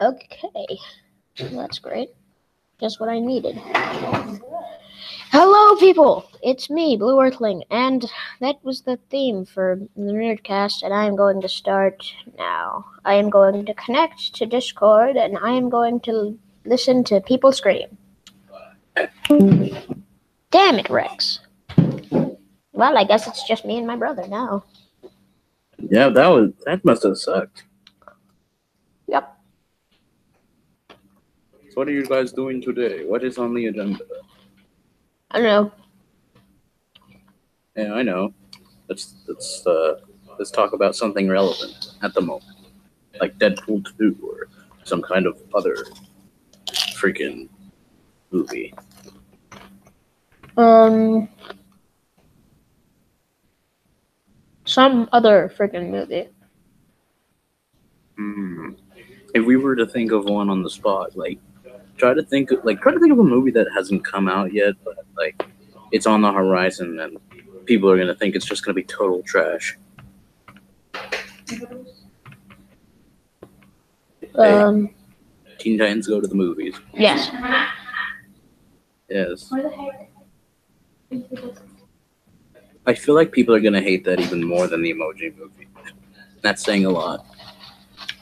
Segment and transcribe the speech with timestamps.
[0.00, 0.78] Okay,
[1.52, 2.08] that's great.
[2.80, 3.56] Just what I needed.
[5.30, 6.24] Hello, people!
[6.42, 8.10] It's me, Blue Earthling, and
[8.40, 12.86] that was the theme for the Nerdcast, and I am going to start now.
[13.04, 17.52] I am going to connect to Discord, and I am going to listen to people
[17.52, 17.97] scream.
[19.28, 21.40] Damn it, Rex.
[22.72, 24.64] Well, I guess it's just me and my brother now.
[25.78, 27.64] Yeah, that was that must have sucked.
[29.06, 29.36] Yep.
[30.90, 33.04] So what are you guys doing today?
[33.04, 34.04] What is on the agenda?
[35.30, 35.72] I don't know.
[37.76, 38.32] Yeah, I know.
[38.88, 40.00] Let's let's uh
[40.38, 42.56] let's talk about something relevant at the moment.
[43.20, 44.48] Like Deadpool 2 or
[44.84, 45.84] some kind of other
[46.94, 47.48] freaking
[48.30, 48.74] movie.
[50.56, 51.28] Um,
[54.64, 56.28] some other freaking movie.
[58.16, 58.70] Hmm.
[59.34, 61.38] If we were to think of one on the spot, like
[61.96, 64.52] try to think of, like try to think of a movie that hasn't come out
[64.52, 65.46] yet, but like
[65.92, 67.18] it's on the horizon and
[67.66, 69.76] people are gonna think it's just gonna be total trash.
[74.20, 74.52] Hey.
[74.52, 74.90] Um,
[75.58, 76.74] Teen Titans Go to the movies.
[76.94, 77.30] yes.
[79.08, 79.50] Yes.
[79.50, 80.10] Where the heck?
[82.86, 85.68] I feel like people are gonna hate that even more than the Emoji Movie.
[86.42, 87.24] That's saying a lot.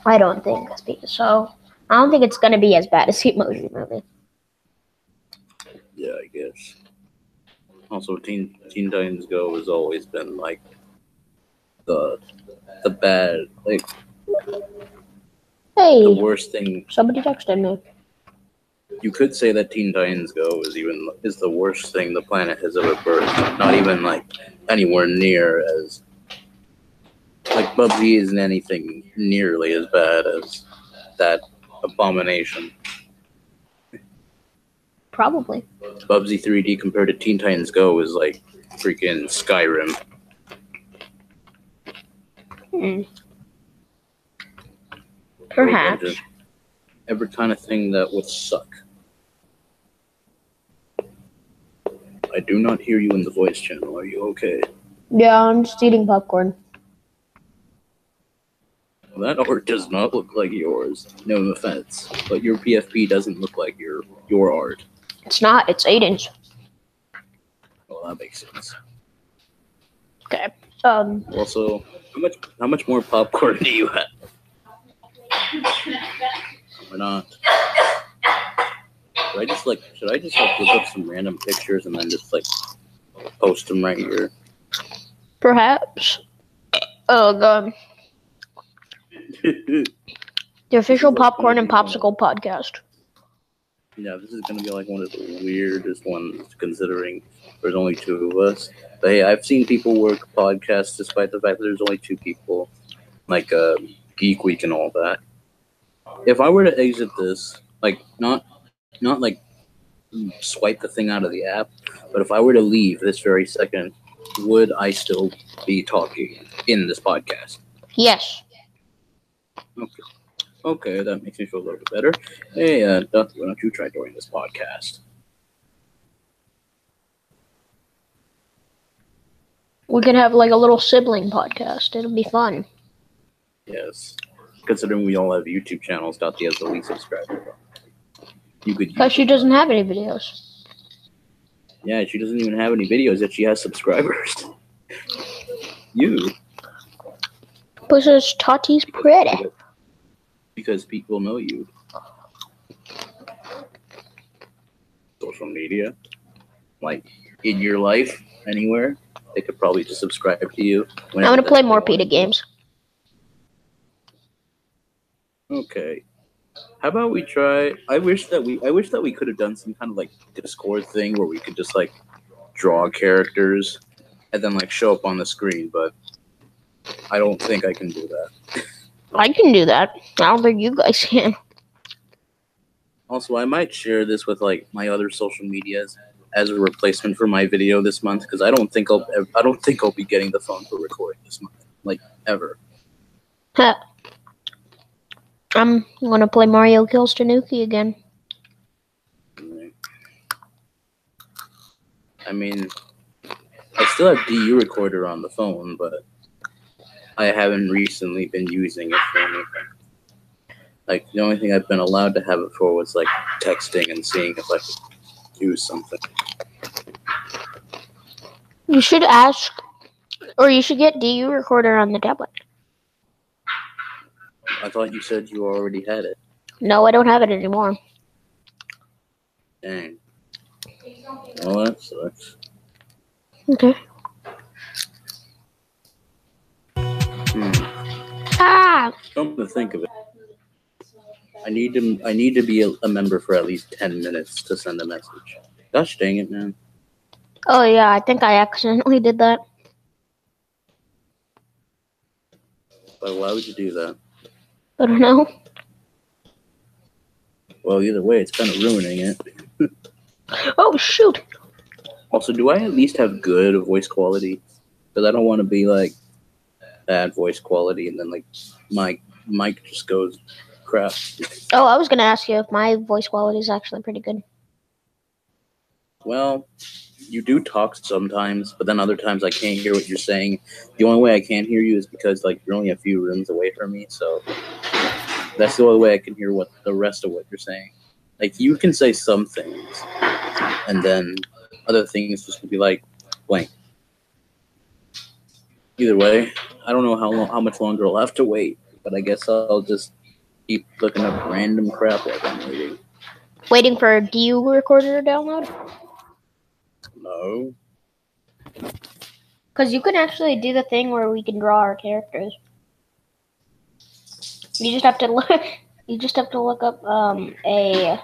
[0.04, 0.68] I don't think
[1.04, 1.50] so.
[1.90, 4.02] I don't think it's gonna be as bad as the Emoji Movie.
[5.94, 6.76] Yeah, I guess.
[7.90, 10.60] Also, Teen Teen Titans Go has always been like
[11.84, 12.18] the
[12.82, 13.82] the bad, like
[15.76, 16.84] the worst thing.
[16.88, 17.80] somebody texted me.
[19.02, 22.58] You could say that Teen Titans Go is even is the worst thing the planet
[22.60, 23.58] has ever birthed.
[23.58, 24.24] Not even like
[24.68, 26.02] anywhere near as
[27.54, 30.64] like Bubsy isn't anything nearly as bad as
[31.18, 31.40] that
[31.82, 32.72] abomination.
[35.12, 35.64] Probably.
[35.80, 38.42] Bubsy 3D compared to Teen Titans Go is like
[38.78, 39.94] freaking Skyrim.
[42.70, 43.02] Hmm.
[45.48, 46.16] Perhaps.
[47.08, 48.74] Every kind of thing that would suck.
[52.36, 53.98] I do not hear you in the voice channel.
[53.98, 54.60] Are you okay?
[55.10, 56.54] Yeah, I'm just eating popcorn.
[59.10, 61.06] Well, that art does not look like yours.
[61.24, 64.84] No offense, but your PFP doesn't look like your your art.
[65.24, 65.66] It's not.
[65.70, 66.28] It's Aiden's.
[67.88, 68.74] Well, that makes sense.
[70.26, 70.48] Okay.
[70.84, 71.24] Um.
[71.32, 71.82] Also,
[72.14, 74.08] how much how much more popcorn do you have?
[76.92, 77.26] Or not?
[79.36, 82.08] Should I just like should I just like look up some random pictures and then
[82.08, 82.44] just like
[83.38, 84.30] post them right here?
[85.40, 86.20] Perhaps.
[87.10, 87.74] Oh god.
[90.68, 92.80] The official popcorn and popsicle podcast.
[93.96, 97.22] Yeah, this is gonna be like one of the weirdest ones considering
[97.62, 98.70] there's only two of us.
[99.00, 102.68] But hey, I've seen people work podcasts despite the fact that there's only two people,
[103.28, 103.76] like uh,
[104.16, 105.18] Geek Week and all that.
[106.26, 108.44] If I were to exit this, like not
[109.00, 109.42] not like
[110.40, 111.70] swipe the thing out of the app,
[112.12, 113.92] but if I were to leave this very second,
[114.40, 115.30] would I still
[115.66, 117.58] be talking in this podcast?
[117.94, 118.42] Yes.
[119.78, 120.02] Okay.
[120.64, 122.12] Okay, that makes me feel a little bit better.
[122.54, 124.98] Hey, uh, Duff, why don't you try doing this podcast?
[129.88, 131.94] We can have like a little sibling podcast.
[131.94, 132.64] It'll be fun.
[133.66, 134.16] Yes.
[134.66, 137.54] Considering we all have YouTube channels, Dottie has the least subscribers.
[138.66, 140.42] You could Because she doesn't have any videos.
[141.84, 144.44] Yeah, she doesn't even have any videos yet she has subscribers.
[145.94, 146.30] you.
[147.88, 149.46] Because Tati's pretty.
[150.56, 151.68] Because people know you.
[155.22, 155.94] Social media.
[156.82, 157.06] Like
[157.44, 158.96] in your life, anywhere.
[159.36, 160.86] They could probably just subscribe to you.
[161.14, 162.44] I'm gonna play more PETA games.
[165.50, 166.02] Okay.
[166.78, 167.72] How about we try?
[167.88, 168.60] I wish that we.
[168.64, 171.38] I wish that we could have done some kind of like Discord thing where we
[171.38, 171.92] could just like
[172.54, 173.80] draw characters
[174.32, 175.70] and then like show up on the screen.
[175.72, 175.94] But
[177.10, 178.62] I don't think I can do that.
[179.14, 179.90] I can do that.
[180.20, 181.34] I don't think you guys can.
[183.08, 185.96] Also, I might share this with like my other social medias
[186.34, 189.06] as a replacement for my video this month because I don't think I'll.
[189.34, 192.58] I don't think I'll be getting the phone for recording this month, like ever.
[195.56, 197.94] I'm gonna play Mario Kills Tanooki again.
[202.26, 202.68] I mean,
[203.78, 206.04] I still have DU recorder on the phone, but
[207.16, 209.44] I haven't recently been using it for anything.
[210.86, 213.08] Like the only thing I've been allowed to have it for was like
[213.42, 215.98] texting and seeing if I could use something.
[218.68, 219.52] You should ask,
[220.36, 222.30] or you should get DU recorder on the tablet.
[224.62, 226.18] I thought you said you already had it.
[226.60, 227.76] No, I don't have it anymore.
[229.62, 229.98] Dang.
[231.44, 232.36] Well, that sucks.
[233.50, 233.74] Okay.
[236.76, 237.52] Hmm.
[238.40, 239.90] Ah, Come to think of it,
[241.44, 244.42] I need to I need to be a, a member for at least ten minutes
[244.44, 245.38] to send a message.
[245.72, 246.54] Gosh dang it, man!
[247.46, 249.40] oh yeah, I think I accidentally did that.
[253.00, 253.96] But why would you do that?
[254.78, 255.26] I don't know.
[257.62, 259.20] Well, either way, it's kind of ruining it.
[260.58, 261.22] Oh shoot!
[262.10, 264.40] Also, do I at least have good voice quality?
[264.92, 265.92] Because I don't want to be like
[266.86, 268.24] bad voice quality and then like
[268.70, 270.18] my mic just goes
[270.64, 270.92] crap.
[271.52, 274.22] Oh, I was gonna ask you if my voice quality is actually pretty good.
[276.04, 276.48] Well,
[277.08, 280.40] you do talk sometimes, but then other times I can't hear what you're saying.
[280.76, 283.30] The only way I can't hear you is because like you're only a few rooms
[283.30, 284.22] away from me, so
[285.38, 287.72] that's the only way I can hear what the rest of what you're saying.
[288.20, 289.82] Like you can say some things,
[290.68, 291.16] and then
[291.66, 292.82] other things just will be like
[293.26, 293.50] blank.
[295.78, 296.32] Either way,
[296.66, 299.28] I don't know how long, how much longer I'll have to wait, but I guess
[299.28, 299.92] I'll just
[300.48, 302.78] keep looking up random crap while I'm waiting.
[303.50, 305.48] Waiting for a DU recorder to download?
[306.96, 307.54] No,
[309.52, 312.34] Because you can actually do the thing where we can draw our characters.
[314.58, 315.30] You just have to look.
[315.88, 317.96] You just have to look up um, a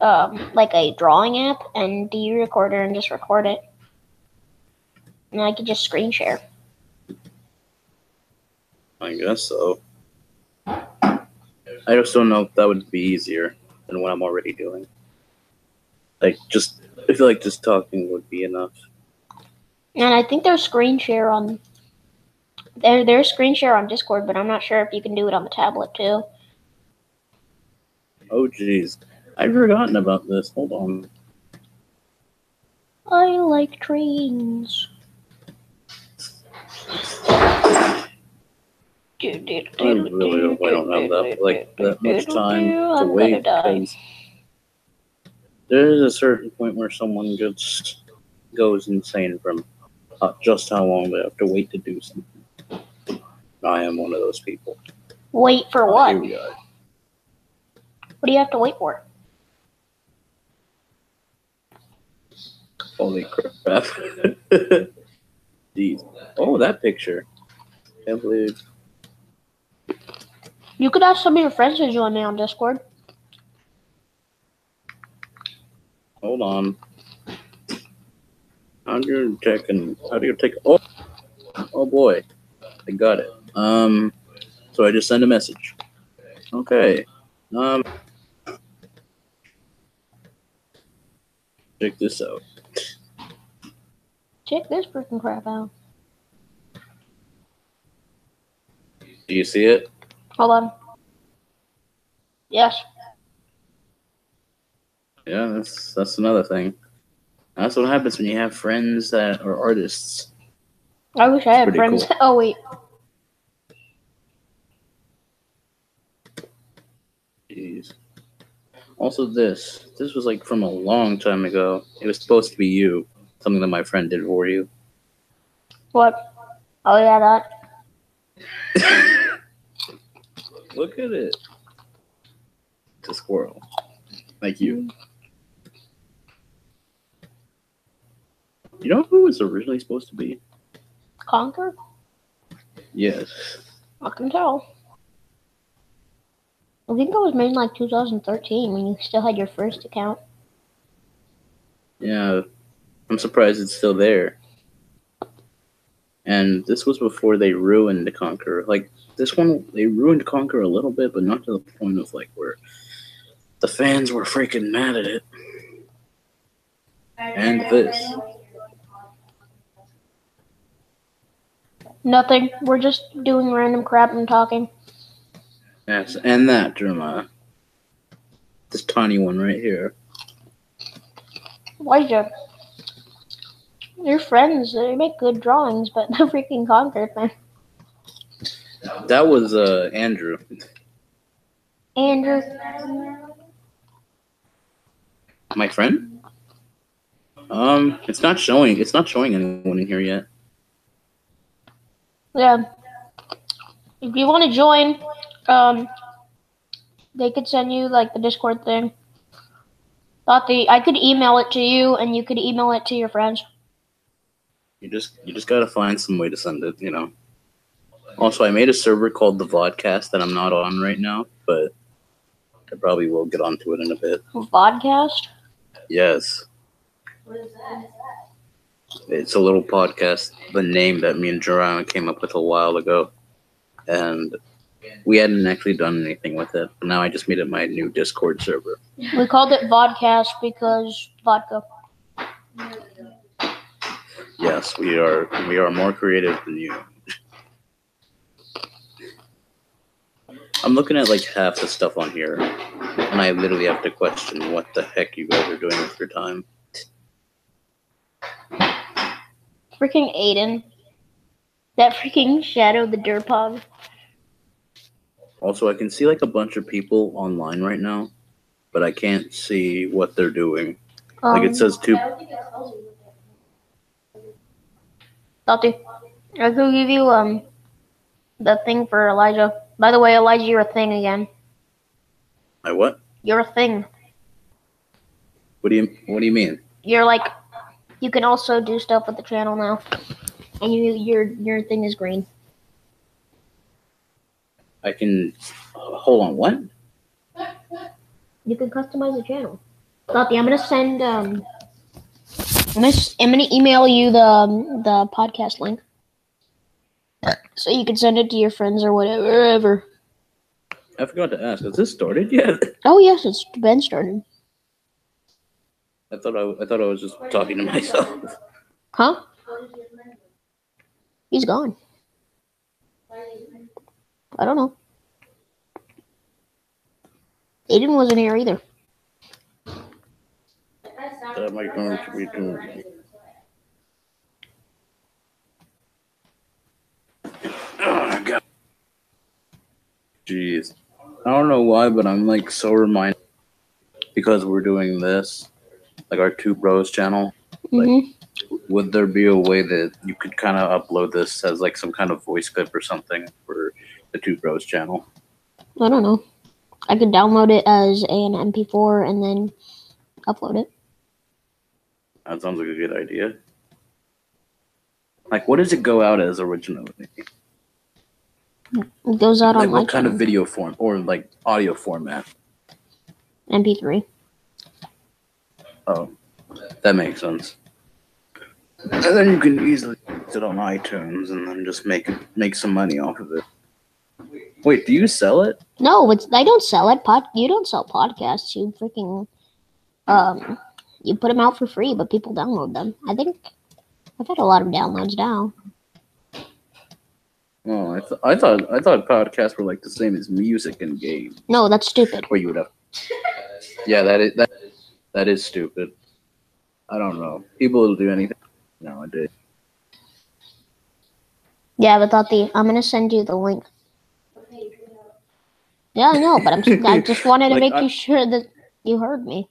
[0.00, 3.60] um, like a drawing app and DU recorder and just record it.
[5.32, 6.40] And I could just screen share.
[9.02, 9.80] I guess so.
[10.66, 13.54] I just don't know if that would be easier
[13.86, 14.86] than what I'm already doing.
[16.20, 18.72] Like, just I feel like just talking would be enough.
[19.94, 21.58] And I think there's screen share on
[22.80, 23.04] there.
[23.04, 25.44] There's screen share on Discord, but I'm not sure if you can do it on
[25.44, 26.22] the tablet too.
[28.30, 28.98] Oh, jeez,
[29.36, 30.50] I've forgotten about this.
[30.50, 31.10] Hold on.
[33.06, 34.88] I like trains.
[39.20, 39.24] I
[39.82, 43.96] really hope I don't have that like that much time to wait because
[45.68, 48.02] there's a certain point where someone just
[48.54, 49.64] goes insane from
[50.20, 52.37] uh, just how long they have to wait to do something.
[53.64, 54.78] I am one of those people.
[55.32, 56.10] Wait for Oh, what?
[56.12, 56.50] here we are.
[58.20, 59.02] What do you have to wait for?
[62.96, 63.84] Holy crap.
[65.76, 66.02] Jeez.
[66.36, 67.24] Oh, that picture.
[68.06, 68.60] Can't believe.
[70.78, 72.80] You could ask some of your friends to join me on Discord.
[76.22, 76.76] Hold on.
[78.86, 80.54] How do you check and how do you take?
[80.64, 80.78] Oh,
[81.74, 82.24] oh boy,
[82.88, 83.30] I got it.
[83.54, 84.12] Um,
[84.72, 85.74] so I just send a message.
[86.52, 87.04] Okay.
[87.56, 87.82] Um,
[91.80, 92.42] check this out.
[94.46, 95.70] Check this freaking crap out.
[99.26, 99.90] Do you see it?
[100.38, 100.72] Hold on.
[102.48, 102.82] Yes.
[105.26, 106.72] Yeah, that's that's another thing.
[107.54, 110.32] That's what happens when you have friends that are artists.
[111.16, 112.04] I wish I had friends.
[112.06, 112.16] cool.
[112.20, 112.56] Oh wait.
[117.50, 117.92] Jeez.
[119.08, 121.82] Also, this this was like from a long time ago.
[122.02, 123.06] It was supposed to be you,
[123.40, 124.68] something that my friend did for you.
[125.92, 126.34] What?
[126.84, 127.40] Oh yeah,
[128.76, 129.40] that.
[130.76, 131.34] Look at it.
[132.98, 133.62] It's a squirrel.
[134.42, 134.90] Like you.
[138.82, 140.38] You know who it was originally supposed to be?
[141.26, 141.72] Conker?
[142.92, 143.32] Yes.
[144.02, 144.74] I can tell.
[146.90, 150.18] I think it was made in like 2013 when you still had your first account.
[152.00, 152.42] Yeah.
[153.10, 154.38] I'm surprised it's still there.
[156.24, 158.66] And this was before they ruined Conker.
[158.66, 162.12] Like this one, they ruined Conker a little bit, but not to the point of
[162.14, 162.56] like where
[163.60, 165.24] the fans were freaking mad at it.
[167.18, 168.12] And this.
[172.04, 172.50] Nothing.
[172.62, 174.68] We're just doing random crap and talking.
[175.88, 177.24] Yes, and that, Jeremiah.
[178.68, 179.94] This tiny one right here.
[181.78, 182.30] Why, Elijah,
[184.04, 187.30] your friends, they make good drawings, but no freaking conquered, man.
[189.06, 190.36] That was uh Andrew.
[191.96, 192.42] Andrew,
[195.56, 196.22] My friend?
[197.50, 198.78] Um, it's not showing.
[198.78, 200.26] It's not showing anyone in here yet.
[202.34, 202.64] yeah.
[204.02, 205.00] If you want to join,
[205.48, 205.88] um,
[207.14, 208.92] they could send you like the Discord thing.
[210.26, 213.08] Thought the I could email it to you, and you could email it to your
[213.08, 213.42] friends.
[214.80, 216.80] You just you just gotta find some way to send it.
[216.80, 217.12] You know.
[218.18, 221.72] Also, I made a server called the Vodcast that I'm not on right now, but
[222.72, 224.22] I probably will get onto it in a bit.
[224.34, 225.28] Vodcast.
[225.88, 226.44] Yes,
[227.24, 227.88] What is that?
[229.08, 230.32] it's a little podcast.
[230.52, 233.10] The name that me and Jerome came up with a while ago,
[233.86, 234.34] and
[235.04, 236.68] we hadn't actually done anything with it.
[236.82, 238.78] Now I just made it my new Discord server.
[238.96, 241.62] We called it Vodcast because vodka.
[244.38, 246.74] Yes, we are we are more creative than you.
[250.64, 254.52] I'm looking at like half the stuff on here, and I literally have to question
[254.52, 256.44] what the heck you guys are doing with your time.
[259.80, 260.64] Freaking Aiden.
[261.76, 263.62] That freaking Shadow the Durpog.
[265.40, 268.10] Also, I can see like a bunch of people online right now,
[268.72, 270.76] but I can't see what they're doing.
[271.22, 271.96] Like Um, it says two.
[275.46, 275.74] Tati,
[276.38, 277.42] I could give you um
[278.40, 279.62] the thing for Elijah.
[279.78, 281.26] By the way, Elijah, you're a thing again.
[282.64, 283.00] My what?
[283.22, 283.84] You're a thing.
[285.60, 286.60] What do you What do you mean?
[286.82, 287.26] You're like,
[288.00, 289.80] you can also do stuff with the channel now,
[290.60, 292.26] and you your your thing is green.
[294.84, 295.32] I can.
[295.74, 296.36] Hold on.
[296.36, 296.58] What?
[298.46, 299.60] You can customize the channel.
[300.10, 301.42] Tati, I'm gonna send um.
[302.68, 305.80] I'm gonna, s- I'm gonna email you the um, the podcast link,
[307.56, 309.22] so you can send it to your friends or whatever.
[309.24, 309.84] wherever.
[310.98, 311.62] I forgot to ask.
[311.64, 312.58] Has this started yet?
[312.84, 314.22] Oh yes, it's been started.
[316.10, 318.08] I thought I, I thought I was just talking to myself.
[318.94, 319.20] Huh?
[321.30, 321.76] He's gone.
[324.38, 324.76] I don't know.
[327.70, 328.60] Aiden wasn't here either.
[331.36, 332.84] That might going to be doing.
[337.80, 338.42] Oh, God.
[340.26, 340.74] Jeez.
[341.26, 343.18] I don't know why, but I'm like so reminded
[344.14, 345.48] because we're doing this,
[346.10, 347.34] like our two bros channel.
[347.70, 348.00] hmm
[348.68, 351.92] Would there be a way that you could kind of upload this as like some
[351.92, 353.74] kind of voice clip or something for
[354.12, 355.06] the two bros channel?
[355.80, 356.22] I don't know.
[356.88, 359.52] I could download it as an MP4 and then
[360.26, 360.70] upload it.
[362.26, 363.34] That sounds like a good idea.
[365.30, 366.92] Like, what does it go out as originally?
[368.72, 372.26] It goes out Like, on what kind of video form or like audio format?
[373.50, 374.04] MP3.
[375.86, 376.10] Oh,
[376.82, 377.56] that makes sense.
[378.92, 382.72] And then you can easily put it on iTunes and then just make make some
[382.72, 383.44] money off of it.
[384.64, 385.60] Wait, do you sell it?
[385.80, 387.04] No, it's I don't sell it.
[387.04, 388.54] Pod, you don't sell podcasts.
[388.56, 389.26] You freaking
[390.08, 390.58] um,
[391.02, 392.94] you put them out for free, but people download them.
[393.08, 393.36] I think
[394.18, 395.52] I've had a lot of downloads now.
[397.66, 400.98] Oh, I, th- I thought I thought podcasts were like the same as music and
[400.98, 402.24] games, No, that's stupid.
[402.28, 402.70] where you would have.
[403.86, 404.50] Yeah, that is that
[405.12, 405.92] that is stupid.
[406.88, 407.44] I don't know.
[407.58, 408.36] People will do anything
[408.80, 409.28] nowadays.
[411.76, 413.64] Yeah, but Tati, I'm gonna send you the link.
[415.98, 418.24] Yeah, I know, but I'm just, I just wanted to Like, make I- you sure
[418.24, 418.46] that
[418.84, 419.48] you heard me.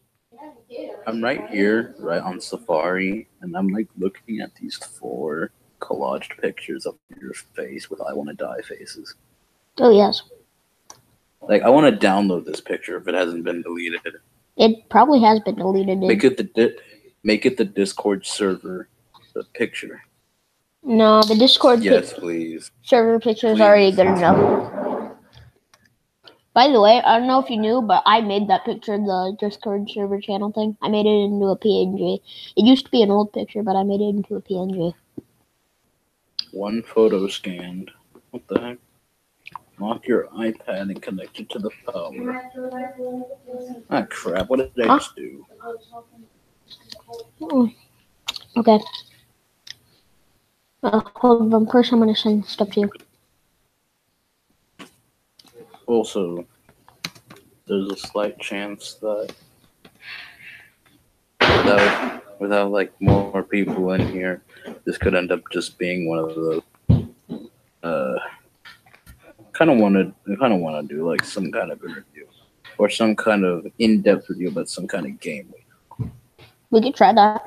[1.05, 6.85] I'm right here, right on Safari, and I'm like looking at these four collaged pictures
[6.85, 9.15] of your face with "I want to die" faces.
[9.79, 10.23] Oh yes,
[11.41, 14.01] Like, I want to download this picture if it hasn't been deleted.
[14.57, 15.99] it probably has been deleted.
[15.99, 16.75] Make it the di-
[17.23, 18.89] make it the Discord server,
[19.35, 20.01] the picture.
[20.83, 22.71] No, the Discord Yes, please.
[22.83, 24.73] server picture is already good enough.
[26.57, 29.37] By the way, I don't know if you knew, but I made that picture, the
[29.39, 30.75] Discord server channel thing.
[30.81, 32.19] I made it into a PNG.
[32.55, 34.95] It used to be an old picture, but I made it into a PNG.
[36.49, 37.91] One photo scanned.
[38.31, 38.77] What the heck?
[39.77, 42.41] Lock your iPad and connect it to the power.
[43.91, 44.49] Ah, crap!
[44.49, 44.97] What did I Huh?
[44.97, 45.45] just do?
[48.57, 48.79] Okay.
[50.81, 51.67] Uh, hold on.
[51.67, 52.91] First, I'm gonna send stuff to you.
[55.87, 56.45] Also,
[57.65, 59.33] there's a slight chance that
[61.39, 64.41] that without like more people in here,
[64.85, 66.63] this could end up just being one of the
[67.83, 68.19] uh
[69.53, 72.25] kind of wanted I kind of want to do like some kind of interview
[72.77, 75.51] or some kind of in-depth review about some kind of game.
[76.69, 77.43] We could try that.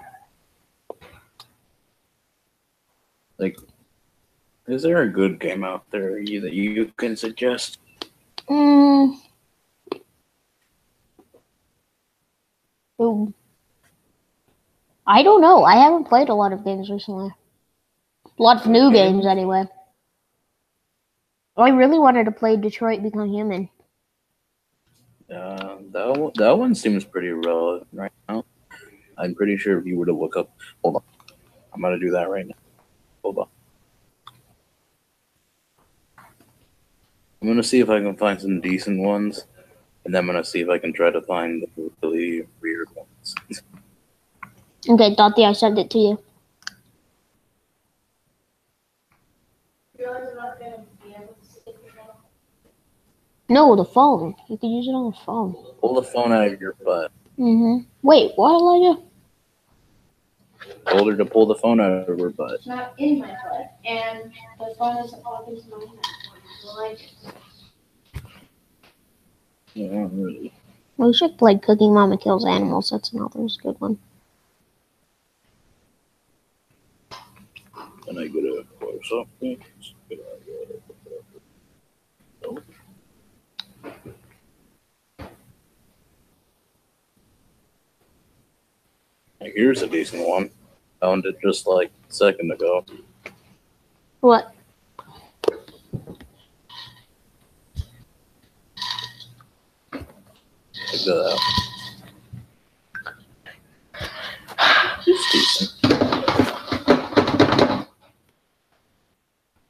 [3.39, 3.57] Like,
[4.67, 7.79] is there a good game out there that you can suggest?
[8.51, 9.17] Mm.
[13.01, 13.33] Ooh.
[15.07, 15.65] I don't know.
[15.65, 17.33] I haven't played a lot of games recently.
[18.39, 18.97] A lot of new Okay.
[18.97, 19.65] games, anyway.
[21.57, 23.69] I really wanted to play Detroit Become Human.
[25.31, 28.45] Uh, that one, that one seems pretty relevant right now.
[29.17, 30.51] I'm pretty sure if you were to look up,
[30.83, 31.03] hold on,
[31.73, 32.55] I'm gonna do that right now.
[33.23, 33.49] Hold on.
[37.41, 39.47] I'm gonna see if I can find some decent ones,
[40.05, 43.35] and then I'm gonna see if I can try to find the really weird ones.
[44.89, 46.19] Okay, Dottie, I sent it to you.
[53.51, 54.35] No, the phone.
[54.49, 55.55] You could use it on the phone.
[55.81, 57.13] Pull the phone out of your butt.
[57.39, 57.85] Mm-hmm.
[58.03, 59.03] Wait, what, Elijah?
[60.89, 62.53] Told her to pull the phone out of her butt.
[62.55, 65.99] It's not in my butt, and the phone doesn't plug into my hand.
[69.75, 70.53] Yeah, really.
[70.97, 72.91] We should play Cooking Mama Kills Animals.
[72.91, 73.99] That's another good one.
[78.05, 79.29] Can I get a close up?
[79.41, 79.57] Can I
[80.09, 80.81] get a-
[82.43, 82.63] Nope.
[89.41, 90.51] Here's a decent one.
[91.01, 92.85] Found it just like a second ago.
[94.21, 94.55] What?
[100.91, 101.39] Check that out.
[105.07, 105.71] It's decent.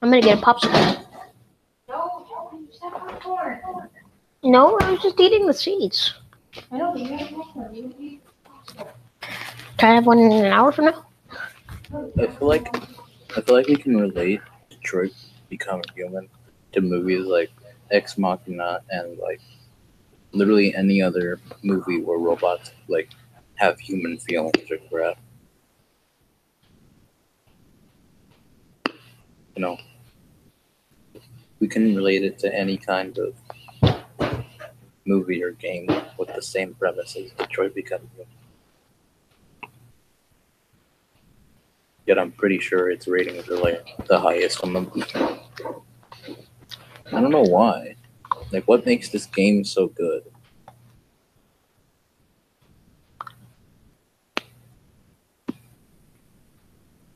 [0.02, 1.04] I'm gonna get a popsicle.
[1.88, 3.60] no, don't use that popcorn.
[4.42, 6.14] No, I was just eating the seeds.
[6.72, 7.74] I don't think you have popcorn.
[7.74, 8.22] You eat
[9.76, 11.04] Can I have one in an hour from now?
[12.18, 12.74] I feel like
[13.36, 14.40] I feel like we can relate
[14.70, 15.12] Detroit
[15.50, 16.30] Become Human
[16.72, 17.50] to movies like
[17.90, 19.40] Ex Machina and like
[20.32, 23.10] literally any other movie where robots like
[23.56, 25.18] have human feelings or crap.
[29.56, 29.78] You know,
[31.58, 33.34] we can relate it to any kind of
[35.04, 35.88] movie or game
[36.18, 38.26] with the same premise as Detroit Become Human.
[42.06, 45.86] Yet I'm pretty sure its ratings are like the highest on the.
[47.12, 47.96] I don't know why.
[48.52, 50.24] Like, what makes this game so good?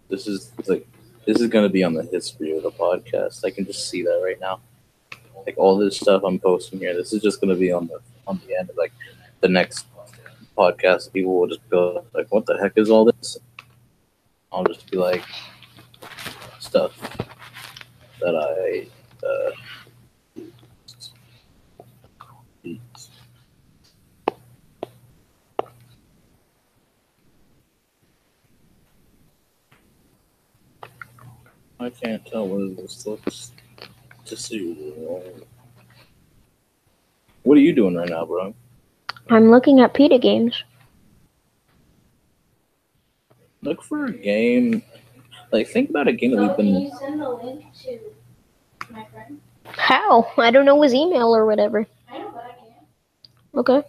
[0.09, 0.87] This is like,
[1.27, 3.44] this is gonna be on the history of the podcast.
[3.44, 4.61] I can just see that right now.
[5.47, 8.40] Like all this stuff I'm posting here, this is just gonna be on the on
[8.47, 8.92] the end of like
[9.40, 9.87] the next
[10.57, 11.12] podcast.
[11.12, 13.38] People will just go like, "What the heck is all this?"
[14.53, 15.25] I'll just be like
[16.61, 16.97] stuff
[18.20, 18.87] that I
[19.27, 19.51] uh,
[31.80, 33.52] I can't tell whether this looks
[34.26, 34.72] to see.
[37.42, 38.54] What are you doing right now, bro?
[39.28, 40.62] I'm looking at PETA games.
[43.62, 44.82] Look for a game.
[45.52, 46.66] Like, think about a game that we've been.
[46.66, 46.82] can been.
[46.82, 48.00] you send the link to
[48.90, 49.40] my friend?
[49.66, 50.30] How?
[50.37, 51.87] I don't know his email or whatever.
[52.10, 53.60] I know, but I can.
[53.60, 53.88] Okay.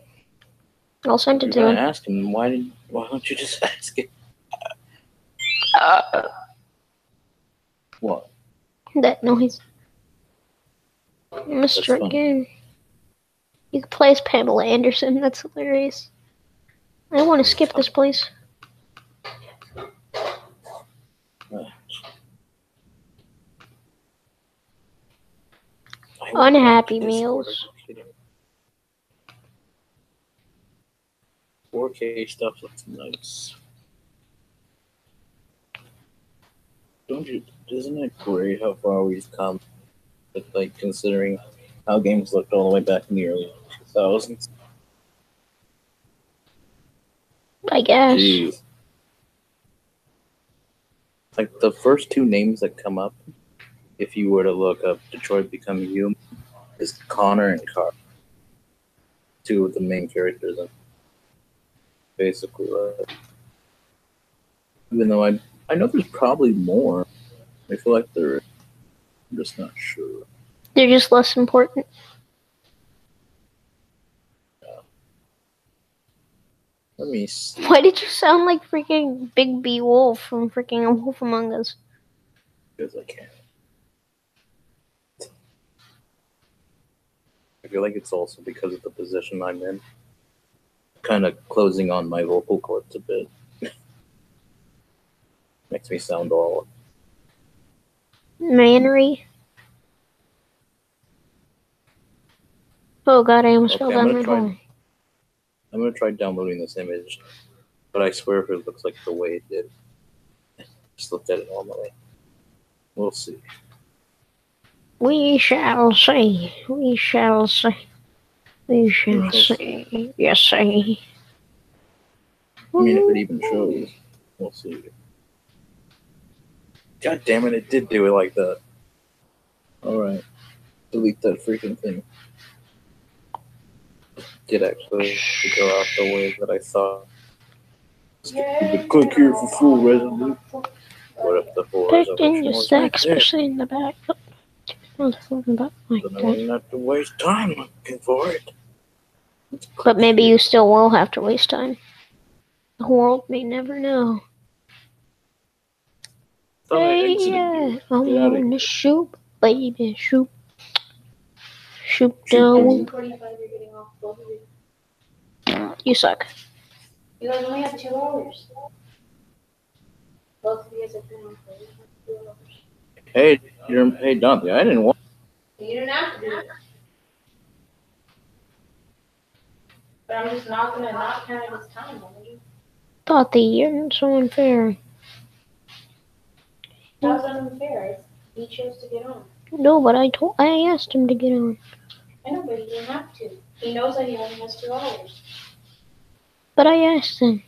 [1.05, 1.77] I'll send You're it to gonna him.
[1.77, 2.31] ask him.
[2.31, 2.71] Why did?
[2.89, 4.07] Why don't you just ask him?
[5.79, 6.23] Uh,
[8.05, 8.29] What?
[9.01, 9.59] that noise.
[11.33, 12.07] Mr.
[12.11, 12.45] Game.
[13.71, 15.19] You can play as Pamela Anderson.
[15.19, 16.11] That's hilarious.
[17.11, 18.29] I want to skip this place.
[26.35, 27.69] Unhappy meals.
[27.87, 28.05] Discord.
[31.73, 33.55] 4K stuff looks nice.
[37.07, 37.43] Don't you?
[37.69, 39.59] Isn't it great how far we've come?
[40.33, 41.37] With like considering
[41.87, 43.53] how games looked all the way back in the early
[43.93, 44.49] 2000s.
[47.71, 48.19] I guess.
[48.19, 48.61] Jeez.
[51.37, 53.13] Like the first two names that come up,
[53.97, 56.15] if you were to look up Detroit Becoming Human,
[56.79, 57.93] is Connor and Carl.
[59.43, 60.57] Two of the main characters.
[60.57, 60.69] And
[62.17, 63.03] basically, uh,
[64.91, 65.39] Even though I
[65.69, 67.07] I know there's probably more.
[67.71, 68.41] I feel like there.
[69.31, 70.23] I'm just not sure.
[70.75, 71.85] They're just less important.
[76.97, 77.61] Let me see.
[77.65, 81.75] Why did you sound like freaking Bigby Wolf from freaking A Wolf Among Us?
[82.77, 83.27] Because I can.
[87.63, 89.81] I feel like it's also because of the position I'm in.
[91.01, 93.27] Kind of closing on my vocal cords a bit.
[95.75, 96.69] Makes me sound old.
[98.39, 99.25] Mannery.
[103.05, 104.55] Oh god, I almost Okay, fell I'm down gonna try- hole.
[105.73, 107.19] I'm gonna try downloading this image,
[107.91, 109.69] but I swear if it looks like the way it did.
[110.95, 111.89] Just looked at it normally.
[112.95, 113.41] We'll see.
[114.99, 116.53] We shall see.
[116.69, 117.75] We shall see.
[118.67, 120.13] We shall see.
[120.15, 121.01] Yes, see.
[122.73, 123.89] I mean, if it even shows,
[124.37, 124.81] we'll see.
[127.05, 128.57] God damn it, it did do it like that.
[129.85, 130.23] Alright.
[130.91, 132.01] Delete that freaking thing.
[134.47, 135.15] Did actually
[135.55, 137.05] go out the way that I thought.
[138.33, 138.87] Yay.
[138.89, 140.37] Click here for full resolution.
[141.17, 143.17] What if the full in your was stack, right there?
[143.17, 143.95] especially in the back.
[144.97, 146.47] Oh, Front back like I that.
[146.49, 148.49] have to waste time looking for it.
[149.83, 151.77] But maybe you still will have to waste time.
[152.79, 154.21] The world may never know.
[156.69, 157.81] Thought I Hey, exited yeah, you.
[157.91, 158.59] I'm Get outta on the here.
[158.59, 159.09] shoot,
[159.41, 160.29] baby, shoot.
[161.85, 162.81] Shoot Shoot, down.
[162.81, 165.75] At 2:45, you're getting off both of you.
[165.83, 166.25] You suck.
[167.21, 168.47] You guys only have two hours.
[170.41, 171.53] Both of you guys have been on for
[172.05, 172.61] two hours.
[173.13, 174.97] Hey, you're, hey, Dante, I didn't want.
[175.59, 176.47] You didn't have to do it.
[180.07, 182.39] But I'm just not gonna not count it as time, Emily.
[183.05, 184.77] Thought the year so unfair.
[187.05, 187.97] That was unfair.
[188.35, 189.23] He chose to get on.
[189.51, 191.57] No, but I told I asked him to get on.
[192.25, 193.29] I know, but he didn't have to.
[193.55, 195.21] He knows that he only has two hours.
[196.55, 197.43] But I asked him.